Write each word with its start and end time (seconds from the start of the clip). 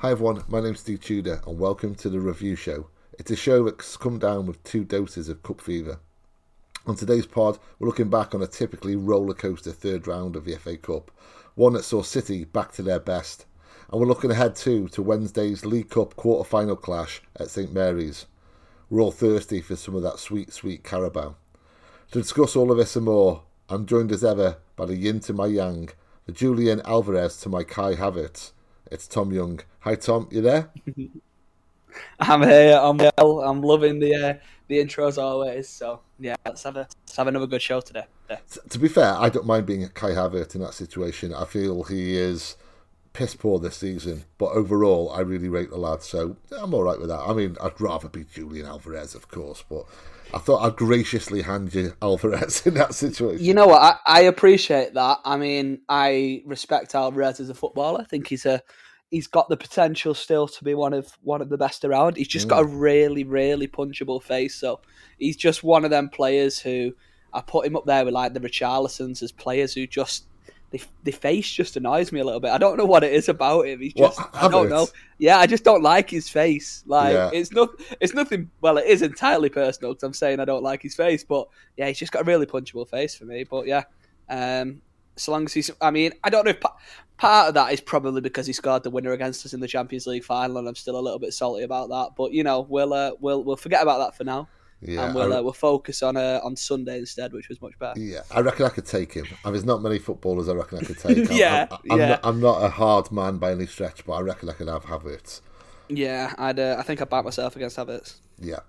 Hi 0.00 0.10
everyone, 0.10 0.44
my 0.46 0.60
name's 0.60 0.80
Steve 0.80 1.00
Tudor 1.00 1.40
and 1.46 1.58
welcome 1.58 1.94
to 1.94 2.10
the 2.10 2.20
review 2.20 2.54
show. 2.54 2.88
It's 3.18 3.30
a 3.30 3.34
show 3.34 3.64
that's 3.64 3.96
come 3.96 4.18
down 4.18 4.44
with 4.44 4.62
two 4.62 4.84
doses 4.84 5.30
of 5.30 5.42
cup 5.42 5.58
fever. 5.58 6.00
On 6.86 6.94
today's 6.94 7.24
pod, 7.24 7.58
we're 7.78 7.86
looking 7.86 8.10
back 8.10 8.34
on 8.34 8.42
a 8.42 8.46
typically 8.46 8.94
roller 8.94 9.32
coaster 9.32 9.72
third 9.72 10.06
round 10.06 10.36
of 10.36 10.44
the 10.44 10.54
FA 10.56 10.76
Cup, 10.76 11.10
one 11.54 11.72
that 11.72 11.82
saw 11.82 12.02
City 12.02 12.44
back 12.44 12.72
to 12.72 12.82
their 12.82 13.00
best. 13.00 13.46
And 13.90 13.98
we're 13.98 14.06
looking 14.06 14.30
ahead 14.30 14.54
too 14.54 14.86
to 14.88 15.02
Wednesday's 15.02 15.64
League 15.64 15.88
Cup 15.88 16.14
quarter 16.14 16.46
final 16.46 16.76
clash 16.76 17.22
at 17.40 17.48
St 17.48 17.72
Mary's. 17.72 18.26
We're 18.90 19.00
all 19.00 19.12
thirsty 19.12 19.62
for 19.62 19.76
some 19.76 19.94
of 19.94 20.02
that 20.02 20.18
sweet, 20.18 20.52
sweet 20.52 20.84
Carabao. 20.84 21.36
To 22.10 22.20
discuss 22.20 22.54
all 22.54 22.70
of 22.70 22.76
this 22.76 22.96
and 22.96 23.06
more, 23.06 23.44
I'm 23.70 23.86
joined 23.86 24.12
as 24.12 24.22
ever 24.22 24.58
by 24.76 24.84
the 24.84 24.96
yin 24.96 25.20
to 25.20 25.32
my 25.32 25.46
yang, 25.46 25.88
the 26.26 26.32
Julian 26.32 26.82
Alvarez 26.84 27.40
to 27.40 27.48
my 27.48 27.64
Kai 27.64 27.94
Havertz. 27.94 28.52
It's 28.88 29.08
Tom 29.08 29.32
Young. 29.32 29.60
Hi 29.80 29.96
Tom, 29.96 30.28
you 30.30 30.40
there? 30.40 30.70
I'm 32.20 32.42
here. 32.42 32.78
I'm 32.80 32.98
well. 32.98 33.40
I'm 33.40 33.60
loving 33.60 33.98
the 33.98 34.14
uh, 34.14 34.34
the 34.68 34.78
intro 34.78 35.08
as 35.08 35.18
always. 35.18 35.68
So 35.68 36.00
yeah, 36.20 36.36
let's 36.44 36.62
have 36.62 36.76
a 36.76 36.86
let's 37.04 37.16
have 37.16 37.26
another 37.26 37.48
good 37.48 37.62
show 37.62 37.80
today. 37.80 38.04
Yeah. 38.30 38.38
To 38.70 38.78
be 38.78 38.86
fair, 38.86 39.14
I 39.14 39.28
don't 39.28 39.46
mind 39.46 39.66
being 39.66 39.88
Kai 39.88 40.10
Havertz 40.10 40.54
in 40.54 40.60
that 40.60 40.74
situation. 40.74 41.34
I 41.34 41.46
feel 41.46 41.82
he 41.82 42.16
is 42.16 42.56
piss 43.16 43.34
poor 43.34 43.58
this 43.58 43.76
season, 43.76 44.24
but 44.36 44.52
overall, 44.52 45.10
I 45.10 45.20
really 45.20 45.48
rate 45.48 45.70
the 45.70 45.78
lad. 45.78 46.02
So 46.02 46.36
I'm 46.52 46.74
all 46.74 46.82
right 46.82 46.98
with 46.98 47.08
that. 47.08 47.20
I 47.20 47.32
mean, 47.32 47.56
I'd 47.62 47.80
rather 47.80 48.10
be 48.10 48.24
Julian 48.24 48.66
Alvarez, 48.66 49.14
of 49.14 49.28
course, 49.28 49.64
but 49.70 49.86
I 50.34 50.38
thought 50.38 50.62
I'd 50.62 50.76
graciously 50.76 51.40
hand 51.40 51.74
you 51.74 51.94
Alvarez 52.02 52.66
in 52.66 52.74
that 52.74 52.94
situation. 52.94 53.42
You 53.42 53.54
know 53.54 53.68
what? 53.68 53.80
I, 53.80 53.96
I 54.06 54.20
appreciate 54.22 54.92
that. 54.94 55.20
I 55.24 55.38
mean, 55.38 55.80
I 55.88 56.42
respect 56.44 56.94
Alvarez 56.94 57.40
as 57.40 57.48
a 57.48 57.54
footballer. 57.54 58.02
I 58.02 58.04
think 58.04 58.28
he's 58.28 58.44
a 58.44 58.62
he's 59.10 59.28
got 59.28 59.48
the 59.48 59.56
potential 59.56 60.12
still 60.12 60.46
to 60.48 60.64
be 60.64 60.74
one 60.74 60.92
of 60.92 61.16
one 61.22 61.40
of 61.40 61.48
the 61.48 61.56
best 61.56 61.86
around. 61.86 62.18
He's 62.18 62.28
just 62.28 62.48
mm. 62.48 62.50
got 62.50 62.64
a 62.64 62.66
really, 62.66 63.24
really 63.24 63.66
punchable 63.66 64.22
face. 64.22 64.56
So 64.56 64.80
he's 65.18 65.36
just 65.36 65.64
one 65.64 65.86
of 65.86 65.90
them 65.90 66.10
players 66.10 66.58
who 66.58 66.92
I 67.32 67.40
put 67.40 67.66
him 67.66 67.76
up 67.76 67.86
there 67.86 68.04
with 68.04 68.12
like 68.12 68.34
the 68.34 68.40
Richarlisons 68.40 69.22
as 69.22 69.32
players 69.32 69.72
who 69.72 69.86
just 69.86 70.26
the, 70.70 70.82
the 71.04 71.12
face 71.12 71.48
just 71.48 71.76
annoys 71.76 72.10
me 72.12 72.20
a 72.20 72.24
little 72.24 72.40
bit. 72.40 72.50
I 72.50 72.58
don't 72.58 72.76
know 72.76 72.84
what 72.84 73.04
it 73.04 73.12
is 73.12 73.28
about 73.28 73.66
him. 73.66 73.80
He's 73.80 73.94
just 73.94 74.18
what, 74.18 74.30
I 74.34 74.48
don't 74.48 74.68
know. 74.68 74.88
Yeah, 75.18 75.38
I 75.38 75.46
just 75.46 75.64
don't 75.64 75.82
like 75.82 76.10
his 76.10 76.28
face. 76.28 76.82
Like 76.86 77.12
yeah. 77.12 77.30
it's 77.32 77.52
not 77.52 77.70
it's 78.00 78.14
nothing. 78.14 78.50
Well, 78.60 78.78
it 78.78 78.86
is 78.86 79.02
entirely 79.02 79.48
personal 79.48 79.92
because 79.92 80.02
I'm 80.02 80.14
saying 80.14 80.40
I 80.40 80.44
don't 80.44 80.62
like 80.62 80.82
his 80.82 80.94
face, 80.94 81.24
but 81.24 81.48
yeah, 81.76 81.86
he's 81.86 81.98
just 81.98 82.12
got 82.12 82.22
a 82.22 82.24
really 82.24 82.46
punchable 82.46 82.88
face 82.88 83.14
for 83.14 83.24
me. 83.24 83.44
But 83.44 83.66
yeah, 83.66 83.84
um, 84.28 84.82
so 85.16 85.32
long 85.32 85.44
as 85.46 85.52
he's, 85.52 85.70
I 85.80 85.90
mean, 85.90 86.12
I 86.24 86.30
don't 86.30 86.44
know 86.44 86.50
if 86.50 86.60
part 87.16 87.48
of 87.48 87.54
that 87.54 87.72
is 87.72 87.80
probably 87.80 88.20
because 88.20 88.46
he 88.46 88.52
scored 88.52 88.82
the 88.82 88.90
winner 88.90 89.12
against 89.12 89.46
us 89.46 89.54
in 89.54 89.60
the 89.60 89.68
Champions 89.68 90.06
League 90.06 90.24
final, 90.24 90.58
and 90.58 90.68
I'm 90.68 90.74
still 90.74 90.98
a 90.98 91.00
little 91.00 91.18
bit 91.18 91.32
salty 91.32 91.62
about 91.62 91.88
that. 91.88 92.10
But 92.16 92.32
you 92.32 92.44
know, 92.44 92.60
we'll 92.68 92.92
uh, 92.92 93.12
we'll 93.20 93.42
we'll 93.42 93.56
forget 93.56 93.82
about 93.82 93.98
that 93.98 94.16
for 94.16 94.24
now. 94.24 94.48
Yeah, 94.82 95.06
and 95.06 95.14
we'll 95.14 95.32
uh, 95.32 95.42
we'll 95.42 95.52
focus 95.52 96.02
on 96.02 96.16
uh, 96.16 96.40
on 96.42 96.54
Sunday 96.54 96.98
instead, 96.98 97.32
which 97.32 97.48
was 97.48 97.60
much 97.62 97.78
better. 97.78 97.98
Yeah, 97.98 98.20
I 98.30 98.40
reckon 98.40 98.66
I 98.66 98.68
could 98.68 98.84
take 98.84 99.14
him. 99.14 99.26
I 99.42 99.48
mean, 99.48 99.54
there's 99.54 99.64
not 99.64 99.82
many 99.82 99.98
footballers 99.98 100.48
I 100.48 100.52
reckon 100.52 100.78
I 100.78 100.82
could 100.82 100.98
take. 100.98 101.30
yeah, 101.30 101.66
I'm, 101.70 101.78
I'm, 101.90 101.98
yeah. 101.98 102.08
Not, 102.08 102.20
I'm 102.24 102.40
not 102.40 102.62
a 102.62 102.68
hard 102.68 103.10
man 103.10 103.38
by 103.38 103.52
any 103.52 103.66
stretch, 103.66 104.04
but 104.04 104.12
I 104.12 104.20
reckon 104.20 104.50
I 104.50 104.52
could 104.52 104.68
have 104.68 104.84
Havertz. 104.84 105.40
Yeah, 105.88 106.34
I'd. 106.36 106.58
Uh, 106.58 106.76
I 106.78 106.82
think 106.82 107.00
I'd 107.00 107.08
back 107.08 107.24
myself 107.24 107.56
against 107.56 107.76
Havertz. 107.76 108.16
Yeah. 108.38 108.60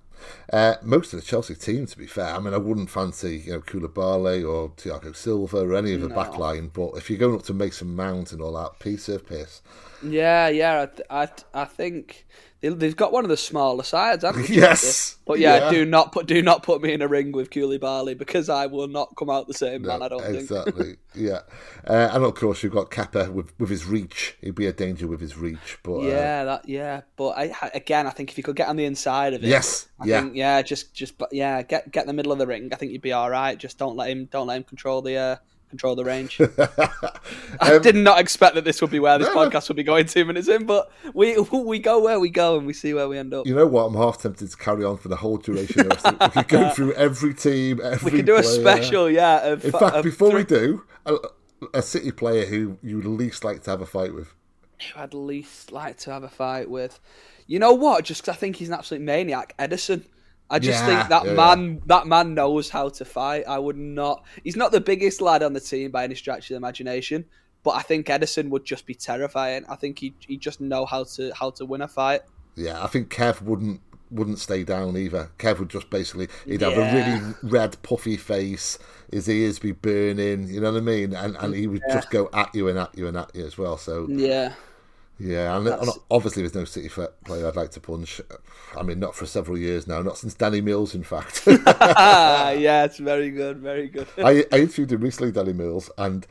Uh, 0.51 0.75
most 0.81 1.13
of 1.13 1.19
the 1.19 1.25
Chelsea 1.25 1.55
team, 1.55 1.85
to 1.85 1.97
be 1.97 2.07
fair, 2.07 2.33
I 2.33 2.39
mean, 2.39 2.53
I 2.53 2.57
wouldn't 2.57 2.89
fancy 2.89 3.43
you 3.45 3.53
know 3.53 3.61
Koulibaly 3.61 4.47
or 4.47 4.69
Thiago 4.69 5.15
Silva 5.15 5.59
or 5.59 5.75
any 5.75 5.93
of 5.93 6.01
the 6.01 6.07
no. 6.07 6.15
back 6.15 6.37
line, 6.37 6.69
but 6.73 6.91
if 6.95 7.09
you're 7.09 7.19
going 7.19 7.35
up 7.35 7.43
to 7.43 7.53
Mason 7.53 7.95
Mount 7.95 8.31
and 8.31 8.41
all 8.41 8.53
that, 8.53 8.79
piece 8.79 9.09
of 9.09 9.27
piss. 9.27 9.61
Yeah, 10.03 10.47
yeah, 10.49 10.87
I, 11.09 11.23
I, 11.23 11.29
I 11.53 11.65
think 11.65 12.27
They've 12.59 12.95
got 12.95 13.11
one 13.11 13.23
of 13.23 13.29
the 13.29 13.37
smaller 13.37 13.83
sides, 13.83 14.23
haven't 14.23 14.47
they? 14.47 14.55
yes. 14.55 15.17
But 15.27 15.37
yeah, 15.37 15.65
yeah, 15.65 15.69
do 15.69 15.85
not 15.85 16.11
put 16.11 16.25
do 16.25 16.41
not 16.41 16.63
put 16.63 16.81
me 16.81 16.91
in 16.91 17.03
a 17.03 17.07
ring 17.07 17.31
with 17.31 17.51
Koulibaly 17.51 18.17
because 18.17 18.49
I 18.49 18.65
will 18.65 18.87
not 18.87 19.15
come 19.15 19.29
out 19.29 19.47
the 19.47 19.53
same 19.53 19.83
no, 19.83 19.89
man. 19.89 20.01
I 20.01 20.07
don't 20.07 20.23
exactly. 20.23 20.71
think. 20.71 20.97
Exactly. 20.97 20.97
yeah, 21.23 21.41
uh, 21.87 22.09
and 22.13 22.23
of 22.23 22.33
course 22.33 22.63
you've 22.63 22.73
got 22.73 22.89
Kepa 22.89 23.29
with 23.29 23.53
with 23.59 23.69
his 23.69 23.85
reach. 23.85 24.37
He'd 24.41 24.55
be 24.55 24.65
a 24.65 24.73
danger 24.73 25.05
with 25.05 25.21
his 25.21 25.37
reach. 25.37 25.77
But 25.83 26.03
yeah, 26.03 26.41
uh, 26.41 26.45
that 26.45 26.69
yeah. 26.69 27.01
But 27.15 27.37
I, 27.37 27.53
again, 27.75 28.07
I 28.07 28.09
think 28.09 28.31
if 28.31 28.39
you 28.39 28.43
could 28.43 28.55
get 28.55 28.69
on 28.69 28.75
the 28.75 28.85
inside 28.85 29.33
of 29.33 29.43
it, 29.43 29.47
yes, 29.47 29.87
I 29.99 30.05
yeah, 30.05 30.21
think, 30.21 30.35
yeah, 30.35 30.61
just 30.63 30.95
just 30.95 31.13
yeah, 31.31 31.61
get 31.61 31.91
get 31.91 32.01
in 32.01 32.07
the 32.07 32.13
middle 32.13 32.31
of 32.31 32.39
the 32.39 32.47
ring. 32.47 32.69
I 32.73 32.77
think 32.77 32.91
you'd 32.91 33.01
be 33.01 33.13
all 33.13 33.29
right. 33.29 33.55
Just 33.55 33.77
don't 33.77 33.95
let 33.95 34.09
him 34.09 34.25
don't 34.31 34.47
let 34.47 34.57
him 34.57 34.63
control 34.63 35.03
the. 35.03 35.15
Uh, 35.15 35.35
control 35.69 35.95
the 35.95 36.03
range. 36.03 36.39
I 37.59 37.75
um, 37.75 37.81
did 37.81 37.95
not 37.95 38.19
expect 38.19 38.55
that 38.55 38.63
this 38.63 38.81
would 38.81 38.91
be 38.91 38.99
where 38.99 39.17
this 39.17 39.27
no, 39.27 39.35
podcast 39.35 39.67
would 39.67 39.77
be 39.77 39.83
going 39.83 40.05
two 40.05 40.25
minutes 40.25 40.47
in, 40.47 40.65
but 40.65 40.91
we 41.13 41.37
we 41.51 41.79
go 41.79 42.01
where 42.01 42.19
we 42.19 42.29
go 42.29 42.57
and 42.57 42.65
we 42.65 42.73
see 42.73 42.93
where 42.93 43.07
we 43.07 43.17
end 43.17 43.33
up. 43.33 43.45
You 43.45 43.55
know 43.55 43.67
what? 43.67 43.85
I'm 43.85 43.95
half 43.95 44.21
tempted 44.21 44.49
to 44.49 44.57
carry 44.57 44.83
on 44.83 44.97
for 44.97 45.09
the 45.09 45.17
whole 45.17 45.37
duration 45.37 45.91
of 45.91 46.05
it. 46.05 46.21
We 46.21 46.29
could 46.29 46.47
go 46.47 46.69
through 46.75 46.93
every 46.93 47.33
team, 47.33 47.81
every. 47.83 48.11
We 48.11 48.17
could 48.17 48.25
do 48.25 48.39
player. 48.39 48.41
a 48.41 48.43
special, 48.43 49.09
yeah. 49.09 49.47
Of, 49.47 49.65
in 49.65 49.71
fact, 49.71 50.03
before 50.03 50.31
three... 50.31 50.41
we 50.41 50.45
do, 50.45 50.83
a, 51.05 51.17
a 51.73 51.81
City 51.81 52.11
player 52.11 52.45
who 52.45 52.77
you 52.81 52.97
would 52.97 53.05
least 53.05 53.43
like 53.43 53.63
to 53.63 53.71
have 53.71 53.81
a 53.81 53.85
fight 53.85 54.13
with. 54.13 54.33
Who 54.93 54.99
I'd 54.99 55.13
least 55.13 55.71
like 55.71 55.97
to 55.99 56.11
have 56.11 56.23
a 56.23 56.29
fight 56.29 56.69
with. 56.69 56.99
You 57.47 57.59
know 57.59 57.73
what? 57.73 58.03
Just 58.03 58.21
because 58.21 58.35
I 58.35 58.37
think 58.37 58.57
he's 58.57 58.67
an 58.67 58.75
absolute 58.75 59.01
maniac, 59.01 59.55
Ederson. 59.57 60.03
I 60.49 60.59
just 60.59 60.79
yeah, 60.83 60.85
think 60.85 61.09
that 61.09 61.25
yeah, 61.25 61.33
man 61.33 61.73
yeah. 61.73 61.79
that 61.87 62.07
man 62.07 62.33
knows 62.33 62.69
how 62.69 62.89
to 62.89 63.05
fight. 63.05 63.43
I 63.47 63.59
would 63.59 63.77
not 63.77 64.23
he's 64.43 64.55
not 64.55 64.71
the 64.71 64.81
biggest 64.81 65.21
lad 65.21 65.43
on 65.43 65.53
the 65.53 65.59
team 65.59 65.91
by 65.91 66.03
any 66.03 66.15
stretch 66.15 66.45
of 66.45 66.49
the 66.49 66.55
imagination, 66.55 67.25
but 67.63 67.71
I 67.71 67.81
think 67.81 68.07
Ederson 68.07 68.49
would 68.49 68.63
just 68.63 68.85
be 68.85 68.95
terrifying. 68.95 69.65
I 69.67 69.75
think 69.75 69.99
he 69.99 70.13
he 70.25 70.37
just 70.37 70.61
know 70.61 70.85
how 70.85 71.03
to 71.15 71.31
how 71.33 71.49
to 71.51 71.65
win 71.65 71.81
a 71.81 71.87
fight. 71.87 72.21
Yeah, 72.55 72.83
I 72.83 72.87
think 72.87 73.13
Kev 73.13 73.41
wouldn't 73.41 73.81
wouldn't 74.09 74.39
stay 74.39 74.63
down 74.63 74.95
either. 74.97 75.31
Kev 75.37 75.59
would 75.59 75.69
just 75.69 75.89
basically 75.89 76.29
he'd 76.45 76.61
have 76.61 76.77
a 76.77 76.93
really 76.93 77.33
red 77.43 77.81
puffy 77.83 78.17
face, 78.17 78.79
his 79.11 79.27
ears 79.29 79.59
be 79.59 79.73
burning, 79.73 80.47
you 80.47 80.61
know 80.61 80.71
what 80.71 80.77
I 80.77 80.81
mean? 80.81 81.13
And 81.13 81.35
and 81.37 81.53
he 81.53 81.67
would 81.67 81.83
just 81.91 82.09
go 82.09 82.29
at 82.33 82.53
you 82.55 82.67
and 82.69 82.79
at 82.79 82.97
you 82.97 83.07
and 83.07 83.17
at 83.17 83.35
you 83.35 83.45
as 83.45 83.57
well. 83.57 83.77
So 83.77 84.07
Yeah. 84.09 84.53
Yeah, 85.19 85.57
and, 85.57 85.67
and, 85.67 85.89
obviously 86.11 86.43
there's 86.43 86.53
no 86.53 86.65
City 86.65 86.89
player 86.89 87.47
I'd 87.47 87.55
like 87.55 87.71
to 87.71 87.79
punch. 87.79 88.21
I 88.77 88.83
mean, 88.83 88.99
not 88.99 89.15
for 89.15 89.25
several 89.25 89.57
years 89.57 89.87
now, 89.87 90.01
not 90.01 90.17
since 90.17 90.35
Danny 90.35 90.61
Mills, 90.61 90.93
in 90.93 91.03
fact. 91.03 91.43
yeah, 91.47 92.85
it's 92.85 92.99
very 92.99 93.31
good, 93.31 93.57
very 93.57 93.87
good. 93.87 94.07
I, 94.17 94.45
I 94.51 94.59
interviewed 94.59 94.91
him 94.91 95.01
recently, 95.01 95.31
Danny 95.31 95.53
Mills, 95.53 95.89
and 95.97 96.27